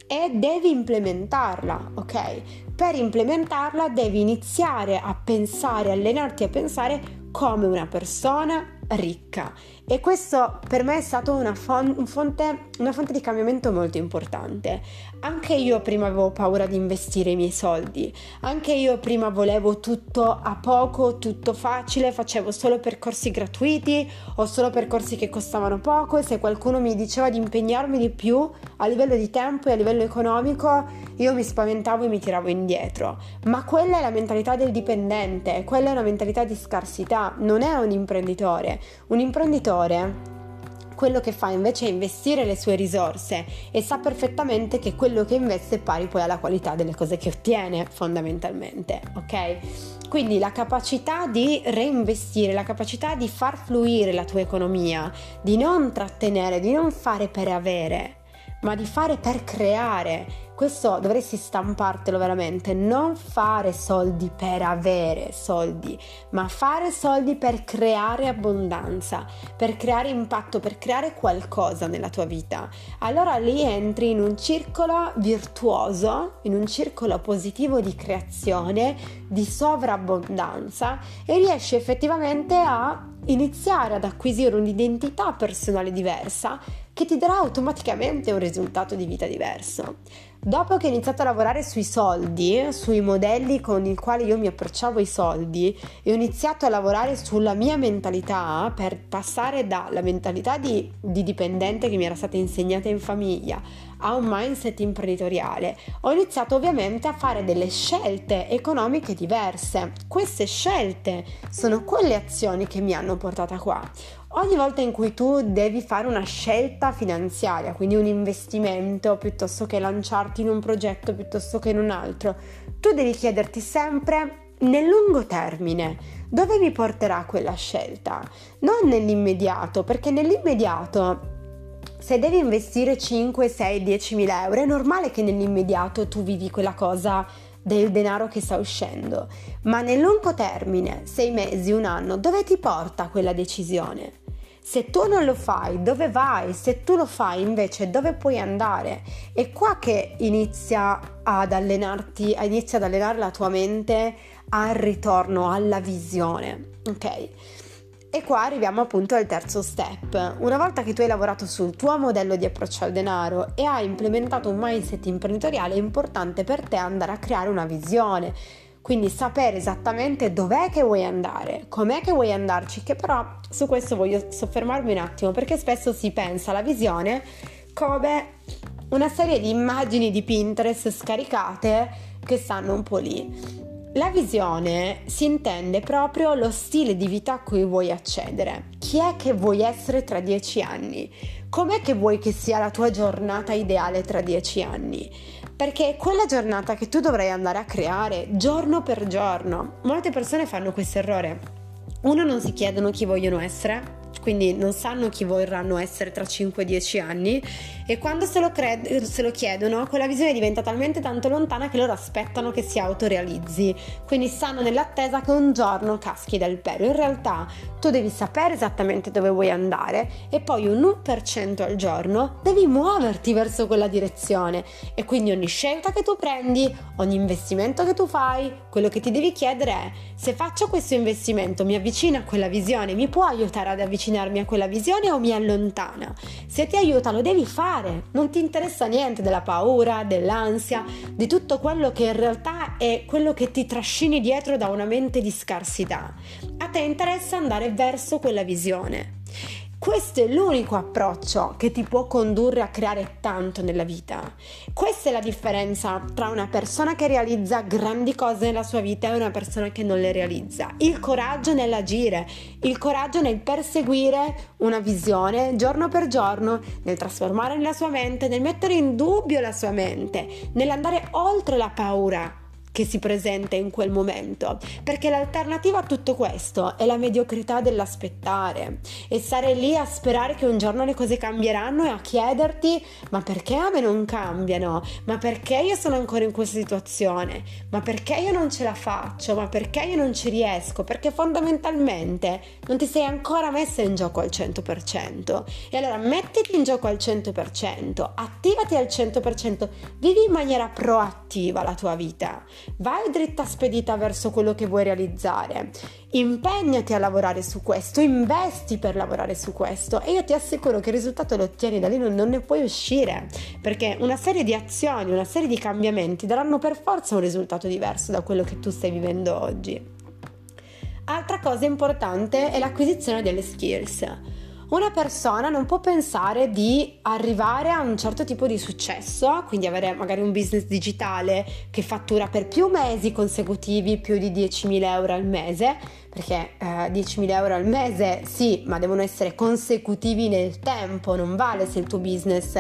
e 0.06 0.31
devi 0.32 0.70
implementarla, 0.70 1.91
ok? 1.96 2.43
Per 2.75 2.94
implementarla 2.94 3.91
devi 3.91 4.20
iniziare 4.20 4.99
a 4.99 5.14
pensare, 5.14 5.93
allenarti 5.93 6.44
a 6.44 6.49
pensare 6.49 7.23
come 7.31 7.67
una 7.67 7.87
persona 7.87 8.79
ricca 8.88 9.52
e 9.86 10.00
questo 10.00 10.60
per 10.66 10.82
me 10.82 10.96
è 10.96 11.00
stato 11.02 11.34
una, 11.34 11.54
fon- 11.54 12.06
fonte, 12.06 12.69
una 12.78 12.92
fonte 12.92 13.12
di 13.12 13.20
cambiamento 13.20 13.70
molto 13.70 13.98
importante. 13.98 14.81
Anche 15.20 15.52
io 15.54 15.81
prima 15.81 16.06
avevo 16.06 16.31
paura 16.31 16.64
di 16.64 16.75
investire 16.75 17.31
i 17.31 17.36
miei 17.36 17.50
soldi, 17.50 18.12
anche 18.40 18.72
io 18.72 18.98
prima 18.98 19.28
volevo 19.28 19.81
tutto 19.81 20.40
a 20.42 20.56
poco, 20.60 21.19
tutto 21.19 21.52
facile, 21.52 22.12
facevo 22.12 22.50
solo 22.50 22.78
percorsi 22.78 23.31
gratuiti 23.31 24.10
o 24.36 24.46
solo 24.46 24.70
percorsi 24.70 25.16
che 25.16 25.28
costavano 25.28 25.78
poco 25.81 26.16
e 26.16 26.22
se 26.22 26.38
qualcuno 26.38 26.81
mi 26.81 26.94
diceva 26.94 27.28
di 27.28 27.36
impegnarmi 27.36 27.98
di 27.98 28.10
più 28.10 28.50
a 28.76 28.86
livello 28.86 29.16
di 29.16 29.28
tempo 29.28 29.69
e 29.69 29.72
a 29.72 29.76
livello 29.76 30.02
economico, 30.02 30.84
io 31.16 31.34
mi 31.34 31.42
spaventavo 31.42 32.04
e 32.04 32.08
mi 32.08 32.19
tiravo 32.19 32.48
indietro. 32.48 33.19
Ma 33.44 33.64
quella 33.64 33.98
è 33.98 34.00
la 34.00 34.10
mentalità 34.10 34.56
del 34.56 34.70
dipendente, 34.70 35.62
quella 35.64 35.90
è 35.90 35.92
una 35.92 36.02
mentalità 36.02 36.44
di 36.44 36.54
scarsità, 36.54 37.34
non 37.38 37.60
è 37.60 37.75
un 37.75 37.90
imprenditore. 37.90 38.81
Un 39.08 39.20
imprenditore 39.20 39.72
quello 40.94 41.20
che 41.20 41.32
fa 41.32 41.50
invece 41.50 41.86
è 41.86 41.90
investire 41.90 42.44
le 42.44 42.56
sue 42.56 42.76
risorse 42.76 43.44
e 43.70 43.82
sa 43.82 43.98
perfettamente 43.98 44.78
che 44.78 44.94
quello 44.94 45.24
che 45.24 45.34
investe 45.34 45.76
è 45.76 45.78
pari 45.78 46.06
poi 46.06 46.22
alla 46.22 46.38
qualità 46.38 46.74
delle 46.74 46.94
cose 46.94 47.16
che 47.16 47.28
ottiene 47.28 47.86
fondamentalmente, 47.90 49.02
ok? 49.14 50.08
Quindi 50.08 50.38
la 50.38 50.52
capacità 50.52 51.26
di 51.26 51.60
reinvestire, 51.64 52.52
la 52.52 52.62
capacità 52.62 53.16
di 53.16 53.28
far 53.28 53.56
fluire 53.56 54.12
la 54.12 54.24
tua 54.24 54.40
economia, 54.40 55.12
di 55.43 55.56
non 55.56 55.93
trattenere, 55.93 56.60
di 56.60 56.72
non 56.72 56.90
fare 56.93 57.28
per 57.28 57.48
avere, 57.48 58.16
ma 58.65 58.75
di 58.75 58.87
fare 58.87 59.17
per 59.19 59.44
creare 59.44 60.44
questo 60.55 61.01
dovresti 61.01 61.37
stampartelo 61.37 62.17
veramente, 62.17 62.75
non 62.75 63.17
fare 63.17 63.73
soldi 63.73 64.31
per 64.35 64.63
avere 64.63 65.33
soldi, 65.33 65.99
ma 66.31 66.47
fare 66.47 66.93
soldi 66.93 67.35
per 67.35 67.65
creare 67.65 68.29
abbondanza, 68.29 69.27
per 69.56 69.77
creare 69.77 70.11
impatto, 70.11 70.61
per 70.61 70.79
creare 70.79 71.15
qualcosa 71.15 71.89
nella 71.89 72.09
tua 72.09 72.25
vita. 72.25 72.69
Allora 73.01 73.37
lì 73.37 73.63
entri 73.63 74.11
in 74.11 74.21
un 74.21 74.39
circolo 74.39 75.13
virtuoso, 75.17 76.35
in 76.43 76.55
un 76.55 76.67
circolo 76.67 77.19
positivo 77.19 77.81
di 77.81 77.97
creazione, 77.97 78.97
di 79.27 79.44
sovrabbondanza 79.44 81.01
e 81.27 81.37
riesci 81.37 81.75
effettivamente 81.75 82.55
a 82.55 83.09
iniziare 83.27 83.94
ad 83.94 84.05
acquisire 84.05 84.55
un'identità 84.55 85.33
personale 85.33 85.91
diversa 85.91 86.61
che 86.94 87.05
ti 87.05 87.19
darà 87.19 87.39
automaticamente 87.39 88.32
un 88.32 88.39
risultato 88.39 88.94
di 88.94 89.05
vita 89.05 89.27
diverso. 89.27 89.96
Dopo 90.39 90.77
che 90.77 90.86
ho 90.86 90.91
iniziato 90.91 91.22
a 91.22 91.24
lavorare 91.24 91.63
sui 91.63 91.84
soldi, 91.84 92.69
sui 92.70 93.01
modelli 93.01 93.60
con 93.60 93.84
i 93.86 93.94
quali 93.94 94.27
io 94.27 94.39
mi 94.39 94.46
approcciavo 94.46 94.98
ai 94.98 95.06
soldi, 95.06 95.77
e 96.03 96.13
ho 96.13 96.15
iniziato 96.15 96.67
a 96.67 96.69
lavorare 96.69 97.17
sulla 97.17 97.55
mia 97.55 97.77
mentalità 97.77 98.70
per 98.77 98.98
passare 99.08 99.67
dalla 99.67 100.03
mentalità 100.03 100.58
di, 100.58 100.93
di 101.01 101.22
dipendente 101.22 101.89
che 101.89 101.96
mi 101.96 102.05
era 102.05 102.15
stata 102.15 102.36
insegnata 102.36 102.89
in 102.89 103.01
famiglia 103.01 103.60
a 104.05 104.15
un 104.15 104.27
mindset 104.29 104.81
imprenditoriale, 104.81 105.77
ho 106.03 106.13
iniziato 106.13 106.56
ovviamente 106.56 107.08
a 107.08 107.15
fare 107.15 107.43
delle 107.43 107.70
scelte 107.70 108.48
economiche 108.51 109.15
diverse. 109.15 109.93
Queste 110.06 110.44
scelte 110.44 111.24
sono 111.51 111.84
quelle 111.84 112.15
azioni 112.15 112.67
che 112.67 112.81
mi 112.81 112.93
hanno 112.93 113.17
portata 113.17 113.58
qua. 113.58 113.81
Ogni 114.36 114.56
volta 114.56 114.81
in 114.81 114.93
cui 114.93 115.14
tu 115.14 115.41
devi 115.43 115.81
fare 115.81 116.06
una 116.06 116.24
scelta 116.24 116.93
finanziaria, 116.93 117.72
quindi 117.72 117.94
un 117.94 118.06
investimento 118.06 119.17
piuttosto 119.17 119.67
che 119.67 119.79
lanciarti 119.79 120.41
in 120.41 120.48
un 120.48 120.60
progetto 120.60 121.14
piuttosto 121.14 121.58
che 121.58 121.70
in 121.70 121.79
un 121.79 121.91
altro, 121.91 122.34
tu 122.81 122.93
devi 122.93 123.12
chiederti 123.12 123.60
sempre 123.60 124.53
nel 124.60 124.86
lungo 124.86 125.26
termine 125.26 126.22
dove 126.29 126.58
mi 126.58 126.70
porterà 126.72 127.24
quella 127.26 127.55
scelta, 127.55 128.22
non 128.60 128.88
nell'immediato, 128.88 129.84
perché 129.84 130.10
nell'immediato 130.10 131.32
se 131.98 132.19
devi 132.19 132.38
investire 132.38 132.98
5, 132.98 133.48
6, 133.48 133.82
10 133.82 134.14
mila 134.17 134.44
euro, 134.44 134.62
è 134.62 134.67
normale 134.67 135.10
che 135.10 135.22
nell'immediato 135.22 136.08
tu 136.08 136.22
vivi 136.22 136.50
quella 136.50 136.74
cosa 136.74 137.26
del 137.62 137.91
denaro 137.91 138.29
che 138.29 138.43
sta 138.43 138.56
uscendo, 138.56 139.29
ma 139.62 139.81
nel 139.81 140.00
lungo 140.00 140.34
termine, 140.34 141.03
sei 141.05 141.31
mesi, 141.31 141.72
un 141.72 141.86
anno, 141.86 142.17
dove 142.17 142.44
ti 142.44 142.58
porta 142.58 143.08
quella 143.08 143.32
decisione? 143.32 144.23
Se 144.67 144.89
tu 144.89 145.06
non 145.06 145.27
lo 145.27 145.35
fai, 145.35 145.83
dove 145.83 146.09
vai? 146.09 146.55
Se 146.55 146.85
tu 146.85 146.97
lo 146.97 147.05
fai 147.05 147.43
invece, 147.43 147.91
dove 147.91 148.15
puoi 148.15 148.39
andare? 148.39 149.03
È 149.35 149.53
qua 149.53 149.79
che 149.79 150.15
inizia 150.21 151.21
ad 151.23 151.53
allenarti, 151.53 152.35
inizia 152.41 152.79
ad 152.79 152.85
allenare 152.85 153.19
la 153.19 153.31
tua 153.31 153.51
mente 153.51 154.15
al 154.49 154.75
ritorno, 154.75 155.53
alla 155.53 155.81
visione, 155.81 156.71
ok? 156.89 157.29
E 158.09 158.23
qua 158.25 158.44
arriviamo 158.44 158.81
appunto 158.81 159.15
al 159.15 159.27
terzo 159.27 159.61
step. 159.61 160.37
Una 160.39 160.56
volta 160.56 160.83
che 160.83 160.94
tu 160.94 161.03
hai 161.03 161.09
lavorato 161.09 161.44
sul 161.44 161.77
tuo 161.77 161.99
modello 161.99 162.35
di 162.37 162.47
approccio 162.47 162.85
al 162.85 162.93
denaro 162.93 163.55
e 163.56 163.65
hai 163.65 163.85
implementato 163.85 164.49
un 164.49 164.56
mindset 164.59 165.05
imprenditoriale, 165.05 165.75
è 165.75 165.77
importante 165.77 166.43
per 166.43 166.67
te 166.67 166.77
andare 166.77 167.13
a 167.13 167.19
creare 167.19 167.51
una 167.51 167.67
visione. 167.67 168.33
Quindi 168.84 169.08
sapere 169.08 169.56
esattamente 169.56 170.34
dov'è 170.34 170.69
che 170.69 170.82
vuoi 170.82 171.06
andare, 171.06 171.64
com'è 171.70 172.03
che 172.03 172.12
vuoi 172.12 172.31
andarci, 172.34 172.82
che 172.82 172.94
però 172.94 173.24
su 173.48 173.67
questo 173.67 173.96
voglio 173.96 174.26
soffermarmi 174.31 174.93
un 174.93 174.98
attimo 174.98 175.31
perché 175.31 175.56
spesso 175.56 175.94
si 175.94 176.10
pensa 176.10 176.50
alla 176.50 176.60
visione 176.60 177.22
come 177.72 178.41
una 178.91 179.08
serie 179.08 179.41
di 179.41 179.48
immagini 179.48 180.10
di 180.10 180.22
Pinterest 180.22 180.91
scaricate 180.91 181.88
che 182.22 182.36
stanno 182.36 182.74
un 182.74 182.82
po' 182.82 182.98
lì. 182.98 183.72
La 183.94 184.10
visione 184.10 184.98
si 185.06 185.24
intende 185.24 185.81
proprio 185.81 186.34
lo 186.34 186.50
stile 186.50 186.94
di 186.94 187.06
vita 187.06 187.32
a 187.32 187.43
cui 187.43 187.64
vuoi 187.64 187.91
accedere. 187.91 188.64
Chi 188.79 188.98
è 188.98 189.17
che 189.17 189.32
vuoi 189.32 189.62
essere 189.62 190.05
tra 190.05 190.20
dieci 190.20 190.60
anni? 190.60 191.10
Com'è 191.48 191.81
che 191.81 191.94
vuoi 191.94 192.19
che 192.19 192.32
sia 192.32 192.58
la 192.58 192.70
tua 192.70 192.91
giornata 192.91 193.55
ideale 193.55 194.03
tra 194.03 194.20
dieci 194.20 194.62
anni? 194.62 195.10
Perché 195.56 195.94
quella 195.96 196.27
giornata 196.27 196.75
che 196.75 196.89
tu 196.89 196.99
dovrai 196.99 197.31
andare 197.31 197.58
a 197.58 197.65
creare 197.65 198.27
giorno 198.32 198.82
per 198.82 199.06
giorno. 199.06 199.77
Molte 199.84 200.11
persone 200.11 200.46
fanno 200.46 200.73
questo 200.73 200.99
errore. 200.99 201.39
Uno 202.03 202.25
non 202.25 202.41
si 202.41 202.53
chiedono 202.53 202.91
chi 202.91 203.05
vogliono 203.05 203.39
essere, 203.39 204.03
quindi 204.21 204.55
non 204.55 204.73
sanno 204.73 205.09
chi 205.09 205.25
vorranno 205.25 205.77
essere 205.77 206.11
tra 206.13 206.25
5-10 206.25 207.01
anni 207.01 207.43
e 207.87 207.99
quando 207.99 208.25
se 208.27 208.41
lo, 208.41 208.51
cred- 208.51 209.03
se 209.03 209.23
lo 209.23 209.31
chiedono 209.31 209.87
quella 209.87 210.06
visione 210.06 210.33
diventa 210.33 210.63
talmente 210.63 211.01
tanto 211.01 211.29
lontana 211.29 211.69
che 211.69 211.77
loro 211.77 211.93
aspettano 211.93 212.51
che 212.51 212.63
si 212.63 212.79
autorealizzi, 212.79 213.75
quindi 214.06 214.29
stanno 214.29 214.63
nell'attesa 214.63 215.21
che 215.21 215.31
un 215.31 215.53
giorno 215.53 215.99
caschi 215.99 216.39
dal 216.39 216.56
pelo. 216.56 216.87
In 216.87 216.97
realtà 216.97 217.47
tu 217.81 217.91
devi 217.91 218.09
sapere 218.09 218.55
esattamente 218.55 219.11
dove 219.11 219.29
vuoi 219.29 219.51
andare 219.51 220.09
e 220.31 220.41
poi 220.41 220.67
un 220.67 220.81
1% 221.05 221.63
al 221.63 221.77
giorno 221.77 222.41
devi 222.43 222.67
muoverti 222.67 223.33
verso 223.33 223.67
quella 223.67 223.89
direzione 223.89 224.65
e 224.94 225.05
quindi 225.05 225.31
ogni 225.31 225.47
scelta 225.47 225.93
che 225.93 226.03
tu 226.03 226.17
prendi, 226.17 226.75
ogni 226.97 227.17
investimento 227.17 227.85
che 227.85 227.94
tu 227.94 228.06
fai, 228.06 228.53
quello 228.71 228.89
che 228.89 229.01
ti 229.01 229.11
devi 229.11 229.33
chiedere 229.33 229.71
è 229.71 229.93
se 230.15 230.33
faccio 230.33 230.69
questo 230.69 230.94
investimento 230.94 231.65
mi 231.65 231.75
avvicina 231.75 232.21
a 232.21 232.25
quella 232.25 232.49
visione, 232.49 232.94
mi 232.94 233.09
può 233.09 233.25
aiutare 233.25 233.69
ad 233.69 233.81
avvicinarmi 234.05 234.39
a 234.41 234.44
quella 234.44 234.67
visione 234.67 235.11
o 235.11 235.19
mi 235.19 235.32
allontana? 235.32 236.15
Se 236.46 236.67
ti 236.67 236.77
aiuta 236.77 237.11
lo 237.11 237.23
devi 237.23 237.46
fare, 237.46 238.05
non 238.13 238.31
ti 238.31 238.39
interessa 238.39 238.87
niente 238.87 239.23
della 239.23 239.41
paura, 239.41 240.05
dell'ansia, 240.05 240.84
di 241.11 241.27
tutto 241.27 241.58
quello 241.58 241.93
che 241.93 242.05
in 242.05 242.17
realtà 242.17 242.77
è 242.77 243.05
quello 243.06 243.32
che 243.32 243.51
ti 243.51 243.65
trascini 243.65 244.20
dietro 244.20 244.56
da 244.56 244.69
una 244.69 244.84
mente 244.84 245.20
di 245.20 245.31
scarsità. 245.31 246.15
A 246.58 246.69
te 246.69 246.81
interessa 246.81 247.37
andare 247.37 247.70
verso 247.70 248.19
quella 248.19 248.44
visione. 248.44 249.23
Questo 249.84 250.22
è 250.22 250.26
l'unico 250.29 250.76
approccio 250.76 251.56
che 251.58 251.70
ti 251.70 251.82
può 251.82 252.06
condurre 252.06 252.62
a 252.62 252.69
creare 252.69 253.19
tanto 253.20 253.60
nella 253.60 253.84
vita. 253.84 254.32
Questa 254.72 255.10
è 255.10 255.12
la 255.12 255.20
differenza 255.20 256.03
tra 256.14 256.31
una 256.31 256.46
persona 256.46 256.94
che 256.94 257.06
realizza 257.06 257.60
grandi 257.60 258.14
cose 258.14 258.46
nella 258.46 258.62
sua 258.62 258.81
vita 258.81 259.08
e 259.08 259.14
una 259.14 259.31
persona 259.31 259.69
che 259.72 259.82
non 259.82 260.00
le 260.00 260.10
realizza. 260.10 260.70
Il 260.79 261.00
coraggio 261.00 261.53
nell'agire, 261.53 262.26
il 262.62 262.79
coraggio 262.79 263.20
nel 263.20 263.41
perseguire 263.41 264.53
una 264.58 264.79
visione 264.79 265.55
giorno 265.56 265.88
per 265.88 266.06
giorno, 266.06 266.60
nel 266.84 266.96
trasformare 266.96 267.55
nella 267.55 267.74
sua 267.74 267.88
mente, 267.88 268.26
nel 268.26 268.41
mettere 268.41 268.72
in 268.72 268.96
dubbio 268.96 269.41
la 269.41 269.53
sua 269.53 269.70
mente, 269.70 270.48
nell'andare 270.55 271.08
oltre 271.10 271.58
la 271.58 271.69
paura 271.69 272.44
che 272.74 272.84
si 272.84 272.98
presenta 272.98 273.54
in 273.54 273.70
quel 273.70 273.93
momento, 273.93 274.58
perché 274.82 275.08
l'alternativa 275.08 275.78
a 275.78 275.82
tutto 275.84 276.16
questo 276.16 276.76
è 276.76 276.84
la 276.86 276.96
mediocrità 276.96 277.60
dell'aspettare 277.60 278.81
e 279.06 279.20
stare 279.20 279.54
lì 279.54 279.76
a 279.76 279.84
sperare 279.84 280.34
che 280.34 280.44
un 280.44 280.58
giorno 280.58 280.84
le 280.84 280.93
cose 280.93 281.16
cambieranno 281.16 281.84
e 281.84 281.90
a 281.90 282.00
chiederti 282.00 282.84
ma 283.10 283.20
perché 283.20 283.54
a 283.54 283.70
me 283.70 283.78
non 283.78 284.04
cambiano? 284.04 284.82
Ma 285.04 285.19
perché 285.19 285.54
io 285.54 285.76
sono 285.76 285.94
ancora 285.94 286.24
in 286.24 286.32
questa 286.32 286.58
situazione? 286.58 287.44
Ma 287.70 287.81
perché 287.81 288.16
io 288.16 288.32
non 288.32 288.50
ce 288.50 288.64
la 288.64 288.74
faccio? 288.74 289.36
Ma 289.36 289.46
perché 289.46 289.84
io 289.84 289.94
non 289.94 290.12
ci 290.12 290.28
riesco? 290.28 290.82
Perché 290.82 291.12
fondamentalmente 291.12 292.40
non 292.66 292.76
ti 292.76 292.86
sei 292.86 293.04
ancora 293.04 293.52
messa 293.52 293.82
in 293.82 293.94
gioco 293.94 294.19
al 294.19 294.31
100%. 294.32 295.44
E 295.70 295.76
allora 295.76 295.96
mettiti 295.96 296.56
in 296.56 296.64
gioco 296.64 296.88
al 296.88 296.96
100%, 296.96 298.10
attivati 298.16 298.74
al 298.74 298.86
100%, 298.86 299.69
vivi 299.98 300.24
in 300.24 300.32
maniera 300.32 300.66
proattiva 300.66 301.62
la 301.62 301.74
tua 301.74 301.94
vita 301.94 302.44
vai 302.77 303.11
dritta 303.11 303.44
spedita 303.44 303.97
verso 303.97 304.31
quello 304.31 304.55
che 304.55 304.67
vuoi 304.67 304.85
realizzare, 304.85 305.71
impegnati 306.11 306.94
a 306.94 306.99
lavorare 306.99 307.43
su 307.43 307.63
questo, 307.63 308.01
investi 308.01 308.79
per 308.79 308.97
lavorare 308.97 309.35
su 309.35 309.53
questo 309.53 310.01
e 310.01 310.13
io 310.13 310.25
ti 310.25 310.33
assicuro 310.33 310.81
che 310.81 310.91
il 310.91 310.97
risultato 310.97 311.37
lo 311.37 311.44
ottieni 311.44 311.81
da 311.81 311.89
lì, 311.89 311.99
non, 311.99 312.15
non 312.15 312.29
ne 312.29 312.41
puoi 312.41 312.63
uscire, 312.63 313.29
perché 313.61 313.97
una 314.01 314.17
serie 314.17 314.44
di 314.44 314.55
azioni, 314.55 315.13
una 315.13 315.25
serie 315.25 315.49
di 315.49 315.59
cambiamenti 315.59 316.27
daranno 316.27 316.59
per 316.59 316.81
forza 316.81 317.15
un 317.15 317.21
risultato 317.21 317.67
diverso 317.67 318.13
da 318.13 318.23
quello 318.23 318.44
che 318.44 318.59
tu 318.61 318.71
stai 318.71 318.91
vivendo 318.91 319.41
oggi. 319.41 319.93
Altra 321.06 321.39
cosa 321.39 321.67
importante 321.67 322.51
è 322.51 322.59
l'acquisizione 322.59 323.21
delle 323.21 323.43
skills. 323.43 324.06
Una 324.71 324.91
persona 324.91 325.51
non 325.51 325.67
può 325.67 325.79
pensare 325.79 326.51
di 326.51 326.99
arrivare 327.03 327.71
a 327.71 327.81
un 327.81 327.99
certo 327.99 328.25
tipo 328.25 328.47
di 328.47 328.56
successo, 328.56 329.44
quindi 329.47 329.67
avere 329.67 329.93
magari 329.93 330.23
un 330.23 330.33
business 330.33 330.65
digitale 330.65 331.44
che 331.71 331.83
fattura 331.83 332.29
per 332.29 332.49
più 332.49 332.69
mesi 332.69 333.13
consecutivi 333.13 333.99
più 333.99 334.17
di 334.17 334.31
10.000 334.31 334.83
euro 334.83 335.13
al 335.13 335.27
mese, 335.27 335.77
perché 336.09 336.53
eh, 336.59 336.91
10.000 336.91 337.31
euro 337.31 337.55
al 337.55 337.67
mese 337.67 338.23
sì, 338.25 338.63
ma 338.65 338.79
devono 338.79 339.03
essere 339.03 339.35
consecutivi 339.35 340.29
nel 340.29 340.59
tempo, 340.59 341.15
non 341.15 341.37
vale 341.37 341.67
se 341.67 341.81
il 341.81 341.87
tuo 341.87 341.99
business 341.99 342.56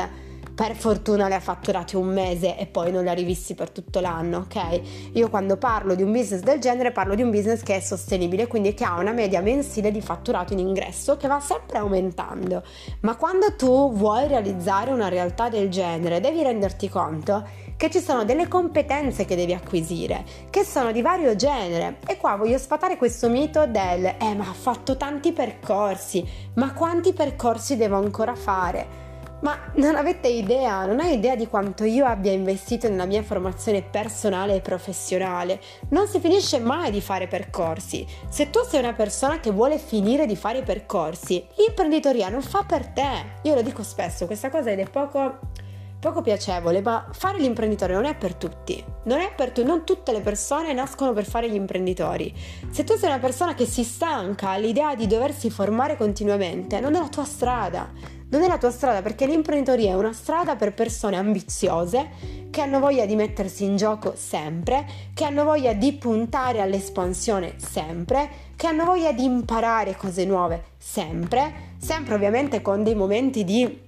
per 0.54 0.76
fortuna 0.76 1.26
le 1.26 1.34
ha 1.34 1.40
fatturate 1.40 1.96
un 1.96 2.06
mese 2.06 2.56
e 2.56 2.66
poi 2.66 2.92
non 2.92 3.02
le 3.02 3.10
ha 3.10 3.14
rivisti 3.14 3.54
per 3.54 3.70
tutto 3.70 3.98
l'anno, 3.98 4.38
ok? 4.38 4.80
Io 5.14 5.28
quando 5.28 5.56
parlo 5.56 5.96
di 5.96 6.02
un 6.02 6.12
business 6.12 6.42
del 6.42 6.60
genere 6.60 6.92
parlo 6.92 7.16
di 7.16 7.22
un 7.22 7.30
business 7.30 7.62
che 7.62 7.76
è 7.76 7.80
sostenibile, 7.80 8.46
quindi 8.46 8.72
che 8.72 8.84
ha 8.84 8.98
una 8.98 9.12
media 9.12 9.40
mensile 9.40 9.90
di 9.90 10.00
fatturato 10.00 10.52
in 10.52 10.60
ingresso 10.60 11.16
che 11.16 11.26
va 11.26 11.40
sempre 11.40 11.78
aumentando. 11.78 12.62
Ma 13.00 13.16
quando 13.16 13.56
tu 13.56 13.92
vuoi 13.92 14.28
realizzare 14.28 14.92
una 14.92 15.08
realtà 15.08 15.48
del 15.48 15.68
genere, 15.70 16.20
devi 16.20 16.42
renderti 16.42 16.88
conto 16.88 17.44
che 17.76 17.90
ci 17.90 17.98
sono 17.98 18.24
delle 18.24 18.46
competenze 18.46 19.24
che 19.24 19.34
devi 19.34 19.52
acquisire, 19.52 20.24
che 20.50 20.64
sono 20.64 20.92
di 20.92 21.02
vario 21.02 21.34
genere. 21.34 21.96
E 22.06 22.16
qua 22.16 22.36
voglio 22.36 22.58
sfatare 22.58 22.96
questo 22.96 23.28
mito 23.28 23.66
del 23.66 24.04
eh 24.04 24.34
ma 24.36 24.48
ha 24.48 24.52
fatto 24.52 24.96
tanti 24.96 25.32
percorsi, 25.32 26.24
ma 26.54 26.72
quanti 26.72 27.12
percorsi 27.12 27.76
devo 27.76 27.96
ancora 27.96 28.36
fare? 28.36 29.03
Ma 29.44 29.58
non 29.74 29.94
avete 29.94 30.28
idea, 30.28 30.86
non 30.86 31.00
hai 31.00 31.16
idea 31.16 31.36
di 31.36 31.46
quanto 31.46 31.84
io 31.84 32.06
abbia 32.06 32.32
investito 32.32 32.88
nella 32.88 33.04
mia 33.04 33.22
formazione 33.22 33.82
personale 33.82 34.54
e 34.54 34.60
professionale. 34.62 35.60
Non 35.90 36.06
si 36.06 36.18
finisce 36.18 36.58
mai 36.60 36.90
di 36.90 37.02
fare 37.02 37.28
percorsi. 37.28 38.06
Se 38.30 38.48
tu 38.48 38.60
sei 38.66 38.80
una 38.80 38.94
persona 38.94 39.40
che 39.40 39.50
vuole 39.50 39.76
finire 39.76 40.24
di 40.24 40.34
fare 40.34 40.60
i 40.60 40.62
percorsi, 40.62 41.46
l'imprenditoria 41.56 42.30
non 42.30 42.40
fa 42.40 42.64
per 42.66 42.86
te. 42.86 43.40
Io 43.42 43.54
lo 43.54 43.60
dico 43.60 43.82
spesso, 43.82 44.24
questa 44.24 44.48
cosa 44.48 44.70
ed 44.70 44.78
è 44.78 44.88
poco 44.88 45.40
poco 46.04 46.20
piacevole, 46.20 46.82
ma 46.82 47.08
fare 47.12 47.38
l'imprenditore 47.38 47.94
non 47.94 48.04
è 48.04 48.14
per 48.14 48.34
tutti. 48.34 48.84
Non 49.04 49.20
è 49.20 49.32
per 49.34 49.52
tutti, 49.52 49.66
non 49.66 49.86
tutte 49.86 50.12
le 50.12 50.20
persone 50.20 50.74
nascono 50.74 51.14
per 51.14 51.24
fare 51.24 51.48
gli 51.48 51.54
imprenditori. 51.54 52.30
Se 52.70 52.84
tu 52.84 52.94
sei 52.94 53.08
una 53.08 53.18
persona 53.18 53.54
che 53.54 53.64
si 53.64 53.84
stanca 53.84 54.50
all'idea 54.50 54.94
di 54.94 55.06
doversi 55.06 55.48
formare 55.48 55.96
continuamente, 55.96 56.78
non 56.78 56.94
è 56.94 56.98
la 56.98 57.08
tua 57.08 57.24
strada. 57.24 57.90
Non 58.28 58.42
è 58.42 58.48
la 58.48 58.58
tua 58.58 58.70
strada 58.70 59.00
perché 59.00 59.24
l'imprenditoria 59.24 59.92
è 59.92 59.96
una 59.96 60.12
strada 60.12 60.56
per 60.56 60.74
persone 60.74 61.16
ambiziose 61.16 62.10
che 62.50 62.60
hanno 62.60 62.80
voglia 62.80 63.06
di 63.06 63.16
mettersi 63.16 63.64
in 63.64 63.76
gioco 63.76 64.12
sempre, 64.14 64.86
che 65.14 65.24
hanno 65.24 65.44
voglia 65.44 65.72
di 65.72 65.94
puntare 65.94 66.60
all'espansione 66.60 67.54
sempre, 67.56 68.28
che 68.56 68.66
hanno 68.66 68.84
voglia 68.84 69.12
di 69.12 69.24
imparare 69.24 69.96
cose 69.96 70.26
nuove 70.26 70.64
sempre, 70.76 71.72
sempre 71.78 72.14
ovviamente 72.14 72.60
con 72.60 72.82
dei 72.82 72.94
momenti 72.94 73.44
di 73.44 73.83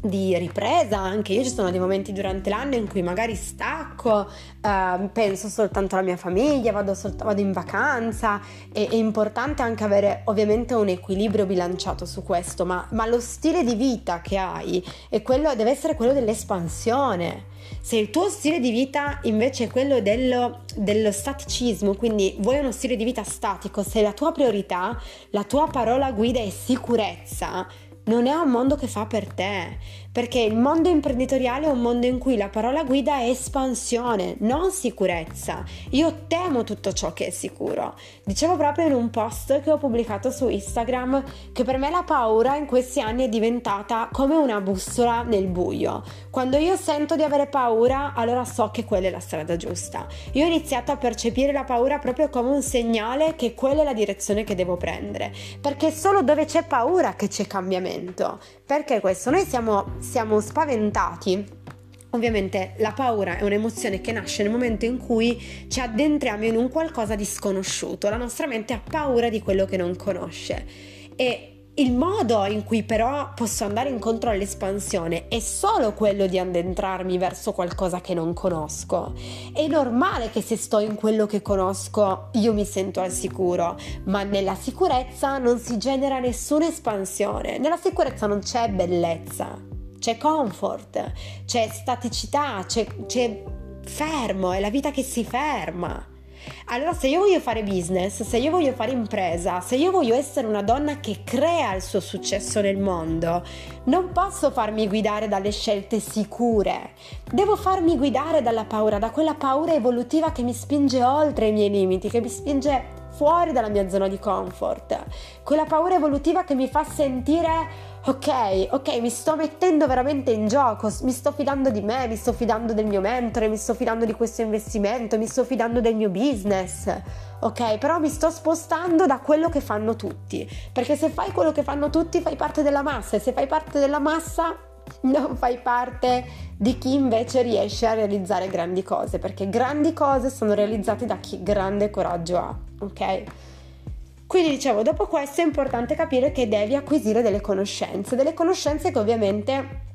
di 0.00 0.36
ripresa 0.38 0.98
anche. 0.98 1.32
Io 1.32 1.42
ci 1.42 1.50
sono 1.50 1.70
dei 1.70 1.80
momenti 1.80 2.12
durante 2.12 2.50
l'anno 2.50 2.76
in 2.76 2.88
cui 2.88 3.02
magari 3.02 3.34
stacco 3.34 4.28
eh, 4.60 5.08
penso 5.12 5.48
soltanto 5.48 5.96
alla 5.96 6.04
mia 6.04 6.16
famiglia 6.16 6.72
vado, 6.72 6.94
sol- 6.94 7.16
vado 7.16 7.40
in 7.40 7.52
vacanza. 7.52 8.40
E, 8.72 8.88
è 8.88 8.94
importante 8.94 9.62
anche 9.62 9.84
avere 9.84 10.22
ovviamente 10.26 10.74
un 10.74 10.88
equilibrio 10.88 11.46
bilanciato 11.46 12.04
su 12.06 12.22
questo 12.22 12.64
ma, 12.64 12.86
ma 12.92 13.06
lo 13.06 13.20
stile 13.20 13.64
di 13.64 13.74
vita 13.74 14.20
che 14.20 14.36
hai 14.36 14.84
è 15.08 15.22
quello, 15.22 15.54
deve 15.54 15.70
essere 15.70 15.94
quello 15.94 16.12
dell'espansione. 16.12 17.56
Se 17.80 17.96
il 17.96 18.10
tuo 18.10 18.28
stile 18.28 18.60
di 18.60 18.70
vita 18.70 19.18
invece 19.22 19.64
è 19.64 19.68
quello 19.68 20.00
dello, 20.00 20.60
dello 20.76 21.12
staticismo, 21.12 21.94
quindi 21.94 22.36
vuoi 22.38 22.58
uno 22.58 22.72
stile 22.72 22.96
di 22.96 23.04
vita 23.04 23.24
statico, 23.24 23.82
se 23.82 24.00
la 24.00 24.12
tua 24.12 24.32
priorità, 24.32 24.98
la 25.30 25.44
tua 25.44 25.66
parola 25.66 26.12
guida 26.12 26.40
è 26.40 26.50
sicurezza, 26.50 27.66
non 28.08 28.26
è 28.26 28.34
un 28.34 28.50
mondo 28.50 28.74
che 28.74 28.88
fa 28.88 29.06
per 29.06 29.32
te, 29.32 29.78
perché 30.10 30.40
il 30.40 30.56
mondo 30.56 30.88
imprenditoriale 30.88 31.66
è 31.66 31.70
un 31.70 31.80
mondo 31.80 32.06
in 32.06 32.18
cui 32.18 32.36
la 32.36 32.48
parola 32.48 32.82
guida 32.84 33.18
è 33.18 33.28
espansione, 33.28 34.36
non 34.40 34.70
sicurezza. 34.70 35.64
Io 35.90 36.26
temo 36.26 36.64
tutto 36.64 36.92
ciò 36.92 37.12
che 37.12 37.26
è 37.26 37.30
sicuro. 37.30 37.94
Dicevo 38.24 38.56
proprio 38.56 38.86
in 38.86 38.94
un 38.94 39.10
post 39.10 39.60
che 39.60 39.70
ho 39.70 39.78
pubblicato 39.78 40.30
su 40.30 40.48
Instagram 40.48 41.22
che 41.52 41.64
per 41.64 41.78
me 41.78 41.90
la 41.90 42.02
paura 42.02 42.56
in 42.56 42.66
questi 42.66 43.00
anni 43.00 43.24
è 43.24 43.28
diventata 43.28 44.08
come 44.12 44.36
una 44.36 44.60
bussola 44.60 45.22
nel 45.22 45.46
buio. 45.46 46.02
Quando 46.30 46.56
io 46.56 46.76
sento 46.76 47.16
di 47.16 47.22
avere 47.22 47.46
paura, 47.46 48.12
allora 48.14 48.44
so 48.44 48.70
che 48.70 48.84
quella 48.84 49.08
è 49.08 49.10
la 49.10 49.20
strada 49.20 49.56
giusta. 49.56 50.06
Io 50.32 50.44
ho 50.44 50.48
iniziato 50.48 50.92
a 50.92 50.96
percepire 50.96 51.52
la 51.52 51.64
paura 51.64 51.98
proprio 51.98 52.28
come 52.28 52.50
un 52.50 52.62
segnale 52.62 53.34
che 53.36 53.54
quella 53.54 53.82
è 53.82 53.84
la 53.84 53.92
direzione 53.92 54.44
che 54.44 54.54
devo 54.54 54.76
prendere, 54.76 55.32
perché 55.60 55.90
solo 55.90 56.22
dove 56.22 56.44
c'è 56.44 56.64
paura 56.64 57.14
che 57.14 57.28
c'è 57.28 57.46
cambiamento. 57.46 58.38
Perché 58.64 59.00
questo? 59.00 59.30
Noi 59.30 59.44
siamo, 59.46 59.96
siamo 59.98 60.40
spaventati. 60.40 61.56
Ovviamente 62.10 62.74
la 62.78 62.92
paura 62.92 63.36
è 63.36 63.42
un'emozione 63.42 64.00
che 64.00 64.12
nasce 64.12 64.42
nel 64.42 64.52
momento 64.52 64.86
in 64.86 64.96
cui 64.96 65.66
ci 65.68 65.80
addentriamo 65.80 66.44
in 66.44 66.56
un 66.56 66.70
qualcosa 66.70 67.14
di 67.14 67.24
sconosciuto, 67.24 68.08
la 68.08 68.16
nostra 68.16 68.46
mente 68.46 68.72
ha 68.72 68.80
paura 68.82 69.28
di 69.28 69.42
quello 69.42 69.66
che 69.66 69.76
non 69.76 69.94
conosce. 69.94 70.66
E 71.16 71.58
il 71.78 71.92
modo 71.92 72.44
in 72.46 72.64
cui 72.64 72.82
però 72.82 73.32
posso 73.34 73.64
andare 73.64 73.88
incontro 73.88 74.30
all'espansione 74.30 75.28
è 75.28 75.38
solo 75.38 75.92
quello 75.92 76.26
di 76.26 76.36
addentrarmi 76.38 77.18
verso 77.18 77.52
qualcosa 77.52 78.00
che 78.00 78.14
non 78.14 78.32
conosco. 78.32 79.12
È 79.52 79.64
normale 79.68 80.30
che 80.30 80.40
se 80.40 80.56
sto 80.56 80.80
in 80.80 80.96
quello 80.96 81.26
che 81.26 81.40
conosco 81.40 82.30
io 82.32 82.52
mi 82.52 82.64
sento 82.64 83.00
al 83.00 83.12
sicuro, 83.12 83.76
ma 84.04 84.24
nella 84.24 84.56
sicurezza 84.56 85.38
non 85.38 85.60
si 85.60 85.78
genera 85.78 86.18
nessuna 86.18 86.66
espansione, 86.66 87.58
nella 87.58 87.76
sicurezza 87.76 88.26
non 88.26 88.40
c'è 88.40 88.70
bellezza, 88.70 89.76
c'è 89.98 90.16
comfort, 90.16 91.12
c'è 91.44 91.68
staticità, 91.72 92.64
c'è, 92.66 92.86
c'è 93.06 93.42
fermo, 93.84 94.52
è 94.52 94.60
la 94.60 94.70
vita 94.70 94.90
che 94.90 95.02
si 95.02 95.24
ferma. 95.24 96.16
Allora, 96.66 96.92
se 96.92 97.08
io 97.08 97.20
voglio 97.20 97.40
fare 97.40 97.62
business, 97.62 98.22
se 98.22 98.36
io 98.38 98.50
voglio 98.50 98.72
fare 98.72 98.92
impresa, 98.92 99.60
se 99.60 99.76
io 99.76 99.90
voglio 99.90 100.14
essere 100.14 100.46
una 100.46 100.62
donna 100.62 101.00
che 101.00 101.22
crea 101.24 101.74
il 101.74 101.82
suo 101.82 102.00
successo 102.00 102.60
nel 102.60 102.78
mondo, 102.78 103.42
non 103.84 104.12
posso 104.12 104.50
farmi 104.50 104.86
guidare 104.86 105.28
dalle 105.28 105.50
scelte 105.50 106.00
sicure. 106.00 106.92
Devo 107.30 107.56
farmi 107.56 107.96
guidare 107.96 108.42
dalla 108.42 108.64
paura, 108.64 108.98
da 108.98 109.10
quella 109.10 109.34
paura 109.34 109.74
evolutiva 109.74 110.30
che 110.30 110.42
mi 110.42 110.52
spinge 110.52 111.02
oltre 111.02 111.48
i 111.48 111.52
miei 111.52 111.70
limiti, 111.70 112.08
che 112.08 112.20
mi 112.20 112.28
spinge 112.28 112.96
fuori 113.10 113.52
dalla 113.52 113.68
mia 113.68 113.88
zona 113.88 114.08
di 114.08 114.18
comfort. 114.18 115.04
Quella 115.42 115.64
paura 115.64 115.94
evolutiva 115.94 116.44
che 116.44 116.54
mi 116.54 116.68
fa 116.68 116.84
sentire 116.84 117.96
ok, 118.04 118.68
ok, 118.70 119.00
mi 119.00 119.10
sto 119.10 119.36
mettendo 119.36 119.86
veramente 119.86 120.30
in 120.30 120.46
gioco, 120.46 120.90
mi 121.02 121.10
sto 121.12 121.32
fidando 121.32 121.70
di 121.70 121.82
me, 121.82 122.06
mi 122.06 122.16
sto 122.16 122.32
fidando 122.32 122.72
del 122.72 122.86
mio 122.86 123.00
mentore, 123.00 123.48
mi 123.48 123.56
sto 123.56 123.74
fidando 123.74 124.04
di 124.04 124.14
questo 124.14 124.42
investimento, 124.42 125.18
mi 125.18 125.26
sto 125.26 125.44
fidando 125.44 125.80
del 125.80 125.94
mio 125.94 126.08
business. 126.08 126.90
Ok, 127.40 127.78
però 127.78 127.98
mi 127.98 128.08
sto 128.08 128.30
spostando 128.30 129.06
da 129.06 129.18
quello 129.18 129.48
che 129.48 129.60
fanno 129.60 129.94
tutti, 129.94 130.48
perché 130.72 130.96
se 130.96 131.08
fai 131.10 131.32
quello 131.32 131.52
che 131.52 131.62
fanno 131.62 131.90
tutti 131.90 132.20
fai 132.20 132.36
parte 132.36 132.62
della 132.62 132.82
massa 132.82 133.16
e 133.16 133.20
se 133.20 133.32
fai 133.32 133.46
parte 133.46 133.78
della 133.78 134.00
massa 134.00 134.56
non 135.02 135.36
fai 135.36 135.58
parte 135.58 136.24
di 136.56 136.78
chi 136.78 136.94
invece 136.94 137.42
riesce 137.42 137.86
a 137.86 137.94
realizzare 137.94 138.48
grandi 138.48 138.82
cose, 138.82 139.18
perché 139.18 139.48
grandi 139.48 139.92
cose 139.92 140.30
sono 140.30 140.54
realizzate 140.54 141.06
da 141.06 141.18
chi 141.18 141.42
grande 141.42 141.90
coraggio 141.90 142.36
ha, 142.38 142.56
ok? 142.80 143.22
Quindi 144.26 144.50
dicevo, 144.50 144.82
dopo 144.82 145.06
questo 145.06 145.40
è 145.40 145.44
importante 145.44 145.94
capire 145.94 146.32
che 146.32 146.48
devi 146.48 146.74
acquisire 146.74 147.22
delle 147.22 147.40
conoscenze, 147.40 148.14
delle 148.14 148.34
conoscenze 148.34 148.90
che 148.90 148.98
ovviamente 148.98 149.86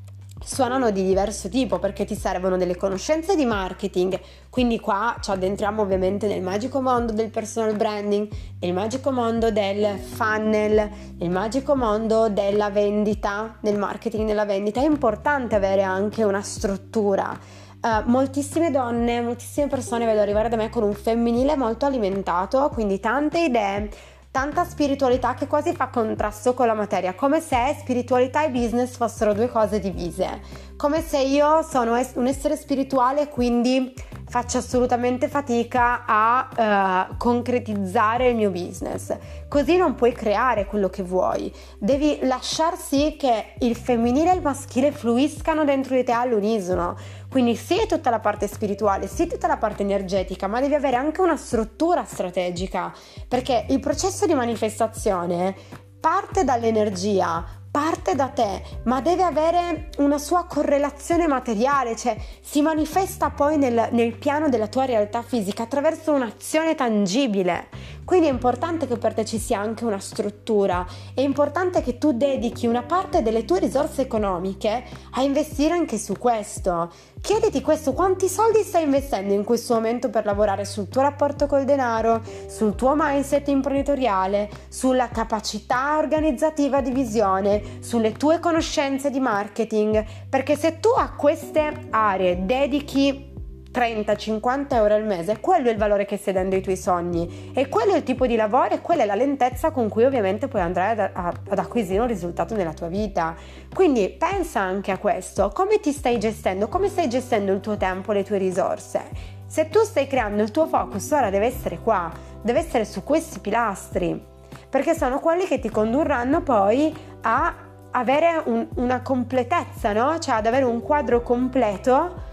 suonano 0.44 0.92
di 0.92 1.04
diverso 1.04 1.50
tipo 1.50 1.80
perché 1.80 2.06
ti 2.06 2.16
servono 2.16 2.58
delle 2.58 2.76
conoscenze 2.76 3.36
di 3.36 3.46
marketing, 3.46 4.20
quindi 4.50 4.80
qua 4.80 5.16
ci 5.22 5.32
addentriamo 5.32 5.82
ovviamente 5.82 6.28
nel 6.28 6.42
magico 6.42 6.82
mondo 6.82 7.14
del 7.14 7.30
personal 7.30 7.76
branding, 7.76 8.28
nel 8.60 8.74
magico 8.74 9.12
mondo 9.12 9.52
del 9.52 9.98
funnel, 9.98 10.90
nel 11.18 11.30
magico 11.30 11.76
mondo 11.76 12.30
della 12.30 12.70
vendita, 12.70 13.56
del 13.60 13.78
marketing 13.78 14.28
della 14.28 14.46
vendita. 14.46 14.82
È 14.82 14.86
importante 14.86 15.56
avere 15.56 15.82
anche 15.84 16.24
una 16.24 16.42
struttura. 16.42 17.38
Uh, 17.84 18.02
moltissime 18.06 18.72
donne, 18.72 19.20
moltissime 19.20 19.68
persone 19.68 20.06
vedo 20.06 20.22
arrivare 20.22 20.48
da 20.48 20.56
me 20.56 20.70
con 20.70 20.84
un 20.84 20.94
femminile 20.94 21.58
molto 21.58 21.86
alimentato, 21.86 22.70
quindi 22.70 23.02
tante 23.02 23.40
idee, 23.40 23.90
tanta 24.34 24.66
spiritualità 24.66 25.36
che 25.36 25.46
quasi 25.46 25.76
fa 25.76 25.90
contrasto 25.90 26.56
con 26.56 26.66
la 26.66 26.74
materia, 26.74 27.14
come 27.14 27.40
se 27.40 27.76
spiritualità 27.80 28.44
e 28.44 28.50
business 28.50 28.96
fossero 28.96 29.32
due 29.32 29.48
cose 29.48 29.80
divise, 29.80 30.42
come 30.76 31.04
se 31.04 31.20
io 31.20 31.62
sono 31.62 31.92
un 31.92 32.26
essere 32.26 32.56
spirituale 32.56 33.22
e 33.22 33.30
quindi 33.30 33.94
faccio 34.28 34.58
assolutamente 34.58 35.28
fatica 35.28 36.06
a 36.08 37.08
uh, 37.12 37.18
concretizzare 37.18 38.30
il 38.30 38.36
mio 38.36 38.50
business. 38.50 39.16
Così 39.48 39.78
non 39.78 39.94
puoi 39.94 40.14
creare 40.14 40.66
quello 40.66 40.90
che 40.90 41.04
vuoi. 41.04 41.54
Devi 41.78 42.18
lasciar 42.24 42.76
sì 42.76 43.16
che 43.16 43.54
il 43.60 43.76
femminile 43.76 44.32
e 44.32 44.36
il 44.36 44.42
maschile 44.42 44.92
fluiscano 44.92 45.64
dentro 45.64 45.94
di 45.94 46.04
te 46.04 46.12
all'unisono. 46.12 46.98
Quindi 47.34 47.56
sì 47.56 47.88
tutta 47.88 48.12
la 48.12 48.20
parte 48.20 48.46
spirituale, 48.46 49.08
sì 49.08 49.26
tutta 49.26 49.48
la 49.48 49.58
parte 49.58 49.82
energetica, 49.82 50.46
ma 50.46 50.62
devi 50.62 50.76
avere 50.76 50.98
anche 50.98 51.20
una 51.20 51.36
struttura 51.36 52.06
strategica, 52.06 52.94
perché 53.28 53.66
il 53.70 53.80
processo 53.80 54.28
di 54.28 54.36
manifestazione 54.36 55.56
parte 56.00 56.44
dall'energia, 56.44 57.44
parte 57.72 58.14
da 58.14 58.28
te, 58.28 58.62
ma 58.84 59.02
deve 59.02 59.24
avere 59.24 59.90
una 59.98 60.20
sua 60.20 60.46
correlazione 60.46 61.26
materiale, 61.26 61.96
cioè 61.96 62.16
si 62.40 62.62
manifesta 62.62 63.32
poi 63.32 63.58
nel, 63.58 63.90
nel, 63.90 64.16
piano 64.16 64.48
della 64.48 64.68
tua 64.68 64.86
realtà 64.86 65.24
fisica 65.24 65.64
attraverso 65.64 66.12
un'azione 66.12 66.76
tangibile. 66.76 67.70
Quindi 68.06 68.28
è 68.28 68.32
importante 68.32 68.88
che 68.88 68.98
per 68.98 69.14
te 69.14 69.26
ci 69.26 69.38
sia 69.38 69.60
anche 69.60 69.86
una 69.86 70.00
struttura, 70.00 70.86
è 71.14 71.22
importante 71.22 71.82
che 71.82 71.98
tu 71.98 72.12
dedichi 72.12 72.68
una 72.68 72.84
parte 72.84 73.22
delle 73.22 73.46
tue 73.46 73.60
risorse 73.60 74.02
economiche 74.02 74.84
a 75.12 75.22
investire 75.22 75.74
anche 75.74 75.98
su 75.98 76.18
questo. 76.18 76.92
Chiediti 77.22 77.62
questo, 77.62 77.94
quanti 77.94 78.28
soldi 78.28 78.62
stai 78.62 78.84
investendo 78.84 79.34
in 79.34 79.44
questo 79.46 79.76
momento 79.76 80.10
per 80.10 80.26
lavorare 80.26 80.66
sul 80.66 80.90
tuo 80.90 81.02
rapporto 81.02 81.48
col 81.48 81.64
denaro, 81.64 82.22
sul 82.48 82.76
tuo 82.76 82.94
mindset 82.98 83.48
imprenditoriale, 83.48 84.50
sulla 84.68 85.08
capacità 85.08 85.98
organizzativa 85.98 86.82
di 86.82 86.92
visione, 86.92 87.62
sulle 87.80 88.12
tue 88.12 88.40
conoscenze 88.40 89.10
di 89.10 89.20
marketing, 89.20 90.04
perché 90.30 90.58
se 90.58 90.80
tu 90.80 90.90
a 90.90 91.14
queste 91.16 91.88
aree 91.92 92.46
dedichi 92.46 93.32
30-50 93.74 94.76
euro 94.76 94.94
al 94.94 95.04
mese, 95.04 95.40
quello 95.40 95.68
è 95.68 95.72
il 95.72 95.78
valore 95.78 96.06
che 96.06 96.18
stai 96.18 96.34
dando 96.34 96.56
ai 96.56 96.62
tuoi 96.62 96.78
sogni 96.78 97.52
e 97.56 97.68
quello 97.68 97.94
è 97.94 97.98
il 97.98 98.04
tipo 98.04 98.28
di 98.28 98.36
lavoro 98.36 98.76
e 98.76 98.82
quella 98.82 99.02
è 99.02 99.06
la 99.06 99.16
lentezza 99.16 99.72
con 99.72 99.90
cui 99.90 100.04
ovviamente 100.04 100.48
puoi 100.48 100.62
andare 100.62 101.12
ad, 101.14 101.40
ad, 101.50 101.58
acquisire 101.58 102.00
un 102.00 102.08
risultato 102.08 102.56
nella 102.56 102.74
tua 102.74 102.88
vita. 102.88 103.36
Quindi 103.74 104.10
pensa 104.10 104.60
anche 104.60 104.92
a 104.92 105.00
questo, 105.00 105.50
come 105.50 105.80
ti 105.80 105.92
stai 105.92 106.20
gestendo, 106.20 106.68
come 106.68 106.88
stai 106.88 107.10
gestendo 107.10 107.52
il 107.52 107.62
tuo 107.62 107.76
tempo, 107.76 108.12
le 108.12 108.24
tue 108.24 108.38
risorse. 108.38 109.02
Se 109.48 109.70
tu 109.70 109.80
stai 109.84 110.06
creando 110.06 110.44
il 110.44 110.52
tuo 110.52 110.68
focus, 110.68 111.10
ora 111.12 111.32
deve 111.32 111.48
essere 111.48 111.80
qua, 111.80 112.12
deve 112.42 112.60
essere 112.60 112.86
su 112.86 113.04
questi 113.04 113.40
pilastri, 113.40 114.24
perché 114.70 114.94
sono 114.94 115.20
quelli 115.20 115.46
che 115.46 115.60
ti 115.60 115.70
condurranno 115.70 116.42
poi 116.42 116.96
a 117.22 117.56
avere 117.92 118.42
un, 118.46 118.68
una 118.76 119.02
completezza, 119.02 119.94
no? 119.94 120.20
Cioè 120.20 120.36
ad 120.36 120.46
avere 120.46 120.66
un 120.66 120.82
quadro 120.82 121.22
completo 121.22 122.32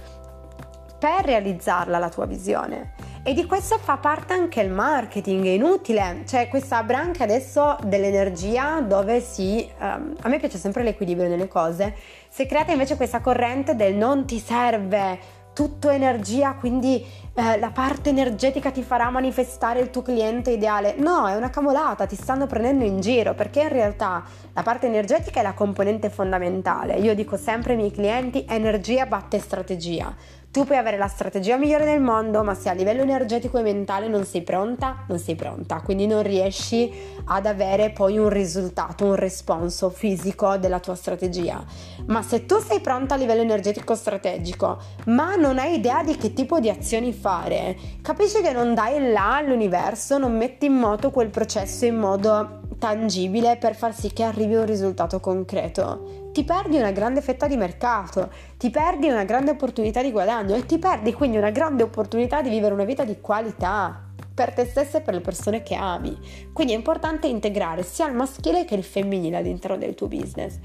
per 1.00 1.24
realizzarla 1.24 1.98
la 1.98 2.10
tua 2.10 2.26
visione. 2.26 2.92
E 3.22 3.32
di 3.32 3.46
questo 3.46 3.78
fa 3.78 3.96
parte 3.96 4.34
anche 4.34 4.60
il 4.60 4.70
marketing, 4.70 5.44
è 5.46 5.50
inutile, 5.50 6.22
c'è 6.26 6.48
questa 6.48 6.82
branca 6.82 7.24
adesso 7.24 7.76
dell'energia 7.82 8.80
dove 8.80 9.20
si, 9.20 9.68
um, 9.78 10.14
a 10.20 10.28
me 10.28 10.38
piace 10.38 10.58
sempre 10.58 10.82
l'equilibrio 10.82 11.28
nelle 11.28 11.48
cose, 11.48 11.94
si 12.28 12.42
è 12.42 12.46
creata 12.46 12.72
invece 12.72 12.96
questa 12.96 13.20
corrente 13.20 13.74
del 13.74 13.94
non 13.94 14.26
ti 14.26 14.38
serve 14.38 15.38
tutto 15.52 15.90
energia, 15.90 16.54
quindi 16.54 17.04
eh, 17.34 17.58
la 17.58 17.70
parte 17.70 18.08
energetica 18.08 18.70
ti 18.70 18.82
farà 18.82 19.10
manifestare 19.10 19.80
il 19.80 19.90
tuo 19.90 20.00
cliente 20.00 20.52
ideale. 20.52 20.94
No, 20.96 21.28
è 21.28 21.34
una 21.36 21.50
cavolata, 21.50 22.06
ti 22.06 22.16
stanno 22.16 22.46
prendendo 22.46 22.84
in 22.84 23.00
giro 23.00 23.34
perché 23.34 23.62
in 23.62 23.68
realtà 23.68 24.22
la 24.52 24.62
parte 24.62 24.86
energetica 24.86 25.40
è 25.40 25.42
la 25.42 25.52
componente 25.52 26.08
fondamentale. 26.08 26.94
Io 26.94 27.14
dico 27.14 27.36
sempre 27.36 27.72
ai 27.72 27.78
miei 27.78 27.90
clienti 27.90 28.44
energia 28.48 29.06
batte 29.06 29.38
strategia. 29.38 30.14
Tu 30.52 30.64
puoi 30.64 30.78
avere 30.78 30.96
la 30.96 31.06
strategia 31.06 31.56
migliore 31.56 31.84
del 31.84 32.00
mondo, 32.00 32.42
ma 32.42 32.54
se 32.54 32.68
a 32.68 32.72
livello 32.72 33.02
energetico 33.02 33.58
e 33.58 33.62
mentale 33.62 34.08
non 34.08 34.24
sei 34.24 34.42
pronta, 34.42 35.04
non 35.06 35.20
sei 35.20 35.36
pronta, 35.36 35.80
quindi 35.80 36.08
non 36.08 36.24
riesci 36.24 36.92
ad 37.26 37.46
avere 37.46 37.90
poi 37.90 38.18
un 38.18 38.28
risultato, 38.28 39.04
un 39.04 39.14
responso 39.14 39.90
fisico 39.90 40.56
della 40.56 40.80
tua 40.80 40.96
strategia. 40.96 41.64
Ma 42.06 42.22
se 42.22 42.46
tu 42.46 42.58
sei 42.58 42.80
pronta 42.80 43.14
a 43.14 43.16
livello 43.16 43.42
energetico 43.42 43.94
strategico, 43.94 44.78
ma 45.06 45.36
non 45.36 45.60
hai 45.60 45.74
idea 45.74 46.02
di 46.02 46.16
che 46.16 46.32
tipo 46.32 46.58
di 46.58 46.68
azioni 46.68 47.12
fare, 47.12 47.76
capisci 48.02 48.42
che 48.42 48.50
non 48.50 48.74
dai 48.74 49.12
là 49.12 49.36
all'universo, 49.36 50.18
non 50.18 50.36
metti 50.36 50.66
in 50.66 50.74
moto 50.74 51.12
quel 51.12 51.30
processo 51.30 51.84
in 51.84 51.94
modo 51.94 52.62
tangibile 52.76 53.56
per 53.56 53.76
far 53.76 53.94
sì 53.94 54.12
che 54.12 54.24
arrivi 54.24 54.56
a 54.56 54.60
un 54.60 54.66
risultato 54.66 55.20
concreto. 55.20 56.19
Ti 56.32 56.44
perdi 56.44 56.78
una 56.78 56.92
grande 56.92 57.22
fetta 57.22 57.48
di 57.48 57.56
mercato, 57.56 58.30
ti 58.56 58.70
perdi 58.70 59.08
una 59.08 59.24
grande 59.24 59.50
opportunità 59.50 60.00
di 60.00 60.12
guadagno 60.12 60.54
e 60.54 60.64
ti 60.64 60.78
perdi 60.78 61.12
quindi 61.12 61.36
una 61.36 61.50
grande 61.50 61.82
opportunità 61.82 62.40
di 62.40 62.50
vivere 62.50 62.72
una 62.72 62.84
vita 62.84 63.02
di 63.02 63.20
qualità 63.20 64.04
per 64.32 64.54
te 64.54 64.64
stessa 64.64 64.98
e 64.98 65.00
per 65.00 65.14
le 65.14 65.20
persone 65.20 65.64
che 65.64 65.74
ami. 65.74 66.16
Quindi 66.52 66.72
è 66.72 66.76
importante 66.76 67.26
integrare 67.26 67.82
sia 67.82 68.06
il 68.06 68.14
maschile 68.14 68.64
che 68.64 68.76
il 68.76 68.84
femminile 68.84 69.38
all'interno 69.38 69.76
del 69.76 69.96
tuo 69.96 70.06
business. 70.06 70.58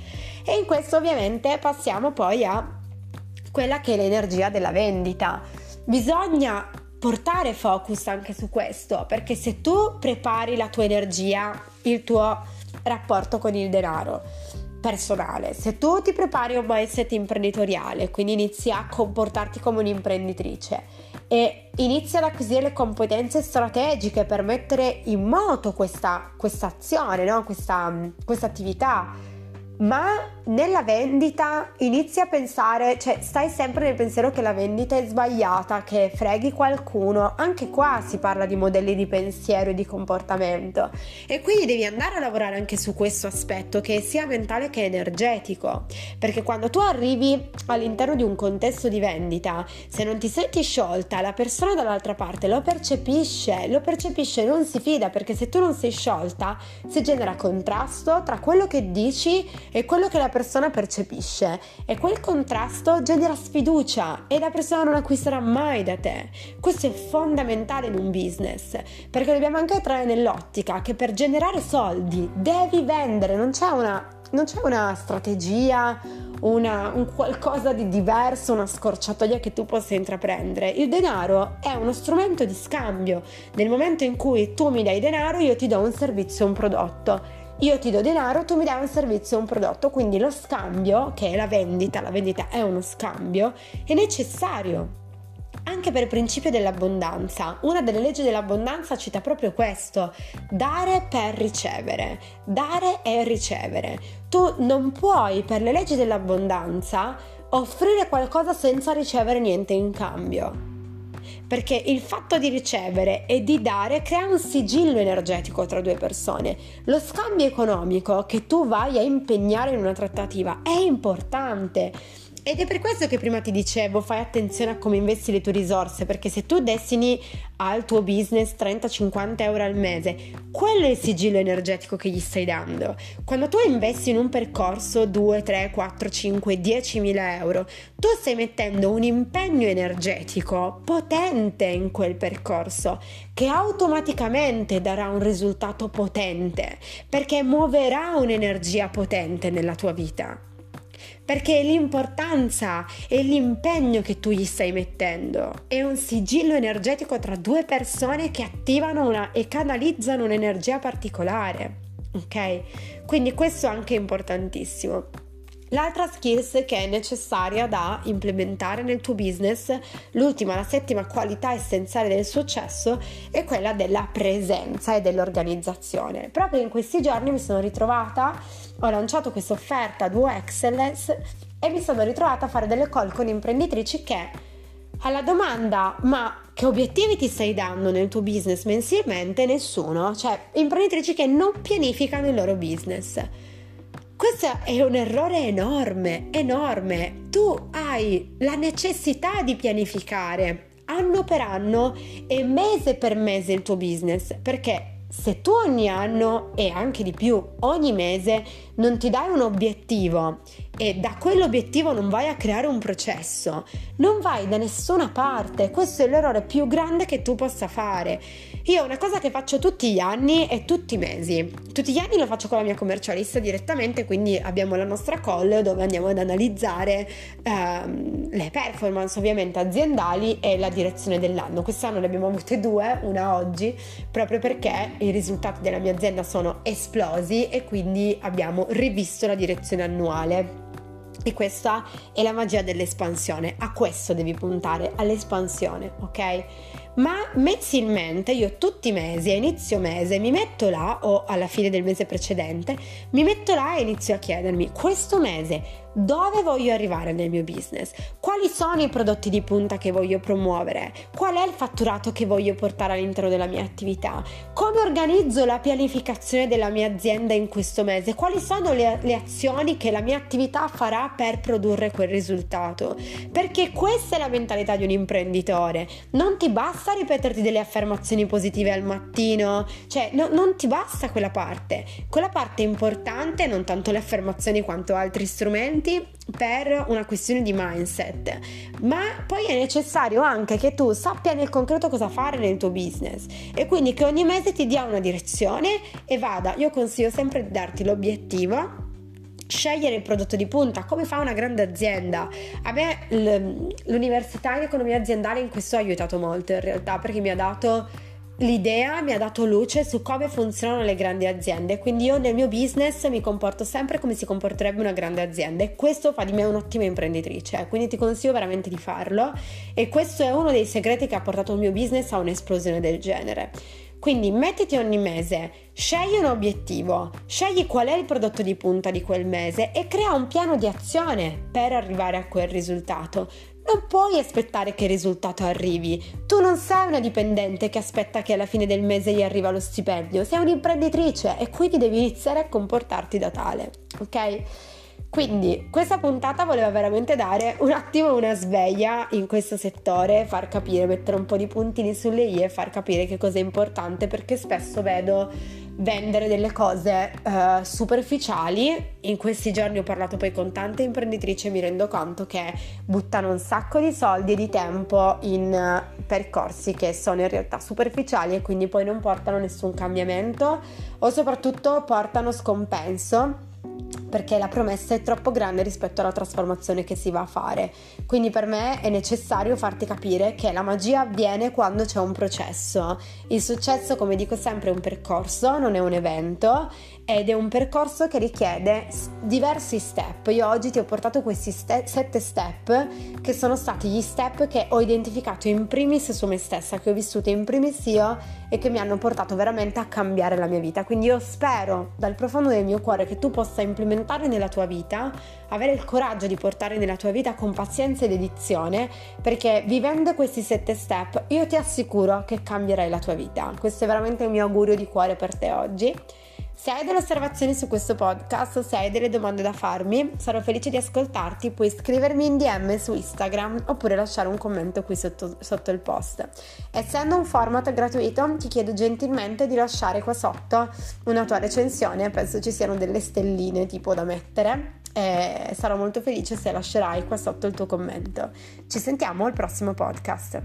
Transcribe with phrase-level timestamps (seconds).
[0.45, 2.63] E in questo ovviamente passiamo poi a
[3.51, 5.41] quella che è l'energia della vendita.
[5.83, 12.39] Bisogna portare focus anche su questo, perché se tu prepari la tua energia, il tuo
[12.83, 14.54] rapporto con il denaro
[14.85, 20.83] personale, se tu ti prepari un mindset imprenditoriale, quindi inizi a comportarti come un'imprenditrice
[21.27, 27.43] e inizi ad acquisire le competenze strategiche per mettere in moto questa, questa azione, no?
[27.43, 27.91] questa,
[28.23, 29.11] questa attività,
[29.77, 35.05] ma nella vendita inizi a pensare, cioè stai sempre nel pensiero che la vendita è
[35.05, 40.91] sbagliata, che freghi qualcuno, anche qua si parla di modelli di pensiero e di comportamento.
[41.27, 45.85] E quindi devi andare a lavorare anche su questo aspetto che sia mentale che energetico,
[46.19, 51.21] perché quando tu arrivi all'interno di un contesto di vendita, se non ti senti sciolta,
[51.21, 55.73] la persona dall'altra parte lo percepisce, lo percepisce non si fida perché se tu non
[55.73, 56.57] sei sciolta
[56.87, 62.21] si genera contrasto tra quello che dici e quello che la persona percepisce e quel
[62.21, 66.29] contrasto genera sfiducia e la persona non acquisterà mai da te.
[66.61, 68.77] Questo è fondamentale in un business
[69.09, 74.45] perché dobbiamo anche entrare nell'ottica che per generare soldi devi vendere, non c'è una, non
[74.45, 75.99] c'è una strategia,
[76.39, 80.69] una, un qualcosa di diverso, una scorciatoia che tu possa intraprendere.
[80.69, 83.23] Il denaro è uno strumento di scambio.
[83.55, 87.43] Nel momento in cui tu mi dai denaro, io ti do un servizio, un prodotto
[87.59, 91.13] io ti do denaro, tu mi dai un servizio o un prodotto, quindi lo scambio,
[91.15, 93.53] che è la vendita, la vendita è uno scambio,
[93.85, 95.03] è necessario.
[95.63, 100.13] Anche per il principio dell'abbondanza, una delle leggi dell'abbondanza cita proprio questo,
[100.49, 103.99] dare per ricevere, dare e ricevere.
[104.27, 107.15] Tu non puoi per le leggi dell'abbondanza
[107.51, 110.73] offrire qualcosa senza ricevere niente in cambio
[111.47, 116.57] perché il fatto di ricevere e di dare crea un sigillo energetico tra due persone.
[116.85, 121.91] Lo scambio economico che tu vai a impegnare in una trattativa è importante
[122.47, 125.51] ed è per questo che prima ti dicevo fai attenzione a come investi le tue
[125.51, 127.19] risorse, perché se tu destini
[127.55, 130.15] al tuo business 30-50 euro al mese,
[130.51, 132.97] quello è il sigillo energetico che gli stai dando.
[133.23, 138.35] Quando tu investi in un percorso 2, 3, 4, 5, 10 mila euro, tu stai
[138.35, 143.01] mettendo un impegno energetico potente in quel percorso
[143.33, 146.77] che automaticamente darà un risultato potente
[147.09, 150.53] perché muoverà un'energia potente nella tua vita
[151.25, 157.65] perché l'importanza e l'impegno che tu gli stai mettendo è un sigillo energetico tra due
[157.65, 161.83] persone che attivano una, e canalizzano un'energia particolare.
[162.13, 163.05] Ok?
[163.05, 165.23] Quindi questo è anche importantissimo.
[165.69, 169.77] L'altra skills che è necessaria da implementare nel tuo business,
[170.11, 176.29] l'ultima, la settima qualità essenziale del successo, è quella della presenza e dell'organizzazione.
[176.29, 178.39] Proprio in questi giorni mi sono ritrovata,
[178.79, 181.23] ho lanciato questa offerta Duo Excellence
[181.59, 184.29] e mi sono ritrovata a fare delle call con imprenditrici che
[184.99, 189.45] alla domanda ma che obiettivi ti stai dando nel tuo business mensilmente?
[189.45, 193.19] Nessuno, cioè imprenditrici che non pianificano il loro business
[194.17, 197.23] questo è un errore enorme, enorme.
[197.29, 201.93] Tu hai la necessità di pianificare anno per anno
[202.25, 207.11] e mese per mese il tuo business, perché se tu ogni anno e anche di
[207.11, 208.43] più ogni mese
[208.75, 210.41] non ti dai un obiettivo
[210.77, 213.65] e da quell'obiettivo non vai a creare un processo,
[213.97, 215.71] non vai da nessuna parte.
[215.71, 218.21] Questo è l'errore più grande che tu possa fare.
[218.67, 221.53] Io una cosa che faccio tutti gli anni e tutti i mesi.
[221.71, 225.59] Tutti gli anni lo faccio con la mia commercialista direttamente, quindi abbiamo la nostra call
[225.59, 227.07] dove andiamo ad analizzare
[227.43, 231.61] ehm, le performance ovviamente aziendali e la direzione dell'anno.
[231.61, 233.77] Quest'anno ne abbiamo avute due, una oggi,
[234.09, 239.83] proprio perché i risultati della mia azienda sono esplosi e quindi abbiamo rivisto la direzione
[239.83, 240.63] annuale.
[241.23, 246.45] E questa è la magia dell'espansione, a questo devi puntare, all'espansione, ok?
[246.95, 251.69] Ma mensilmente io tutti i mesi, a inizio mese, mi metto là o alla fine
[251.69, 252.77] del mese precedente,
[253.11, 257.91] mi metto là e inizio a chiedermi questo mese dove voglio arrivare nel mio business,
[258.19, 262.53] quali sono i prodotti di punta che voglio promuovere, qual è il fatturato che voglio
[262.53, 264.21] portare all'interno della mia attività,
[264.53, 269.77] come organizzo la pianificazione della mia azienda in questo mese, quali sono le, le azioni
[269.77, 272.97] che la mia attività farà per produrre quel risultato,
[273.31, 278.71] perché questa è la mentalità di un imprenditore, non ti basta ripeterti delle affermazioni positive
[278.71, 283.91] al mattino, cioè no, non ti basta quella parte, quella parte è importante, non tanto
[283.91, 288.39] le affermazioni quanto altri strumenti per una questione di mindset,
[288.81, 293.25] ma poi è necessario anche che tu sappia nel concreto cosa fare nel tuo business.
[293.53, 296.55] E quindi che ogni mese ti dia una direzione e vada.
[296.55, 298.84] Io consiglio sempre di darti l'obiettivo
[299.47, 302.29] scegliere il prodotto di punta come fa una grande azienda.
[302.63, 303.07] A me
[303.85, 307.87] l'università in economia aziendale in questo ha aiutato molto in realtà perché mi ha dato
[308.39, 312.49] L'idea mi ha dato luce su come funzionano le grandi aziende, quindi io nel mio
[312.49, 316.43] business mi comporto sempre come si comporterebbe una grande azienda e questo fa di me
[316.43, 319.31] un'ottima imprenditrice, quindi ti consiglio veramente di farlo.
[319.73, 322.99] E questo è uno dei segreti che ha portato il mio business a un'esplosione del
[322.99, 323.51] genere.
[324.05, 329.01] Quindi mettiti ogni mese, scegli un obiettivo, scegli qual è il prodotto di punta di
[329.01, 333.27] quel mese e crea un piano di azione per arrivare a quel risultato.
[333.65, 335.99] Non puoi aspettare che il risultato arrivi.
[336.27, 339.59] Tu non sei una dipendente che aspetta che alla fine del mese gli arriva lo
[339.59, 344.43] stipendio, sei un'imprenditrice e quindi devi iniziare a comportarti da tale, ok?
[345.15, 350.85] Quindi questa puntata voleva veramente dare un attimo una sveglia in questo settore, far capire,
[350.87, 354.35] mettere un po' di puntini sulle i e far capire che cosa è importante perché
[354.35, 355.31] spesso vedo
[355.77, 358.95] vendere delle cose uh, superficiali.
[358.99, 363.31] In questi giorni ho parlato poi con tante imprenditrici e mi rendo conto che buttano
[363.31, 368.35] un sacco di soldi e di tempo in uh, percorsi che sono in realtà superficiali
[368.35, 370.59] e quindi poi non portano nessun cambiamento
[370.99, 373.53] o soprattutto portano scompenso
[374.09, 377.73] perché la promessa è troppo grande rispetto alla trasformazione che si va a fare.
[378.05, 382.97] Quindi per me è necessario farti capire che la magia avviene quando c'è un processo.
[383.27, 386.71] Il successo, come dico sempre, è un percorso, non è un evento
[387.07, 388.87] ed è un percorso che richiede
[389.21, 390.25] diversi step.
[390.27, 394.65] Io oggi ti ho portato questi ste- sette step che sono stati gli step che
[394.69, 398.17] ho identificato in primis su me stessa, che ho vissuto in primis io
[398.49, 400.83] e che mi hanno portato veramente a cambiare la mia vita.
[400.83, 405.11] Quindi io spero dal profondo del mio cuore che tu possa implementare nella tua vita,
[405.49, 408.89] avere il coraggio di portare nella tua vita con pazienza ed edizione,
[409.21, 413.53] perché vivendo questi sette step io ti assicuro che cambierai la tua vita.
[413.59, 415.93] Questo è veramente il mio augurio di cuore per te oggi.
[416.65, 420.41] Se hai delle osservazioni su questo podcast o se hai delle domande da farmi, sarò
[420.41, 421.51] felice di ascoltarti.
[421.51, 426.27] Puoi scrivermi in DM su Instagram oppure lasciare un commento qui sotto, sotto il post.
[426.71, 430.67] Essendo un format gratuito, ti chiedo gentilmente di lasciare qua sotto
[431.03, 432.09] una tua recensione.
[432.09, 434.79] Penso ci siano delle stelline tipo da mettere.
[434.91, 438.31] E sarò molto felice se lascerai qua sotto il tuo commento.
[438.67, 440.41] Ci sentiamo al prossimo podcast.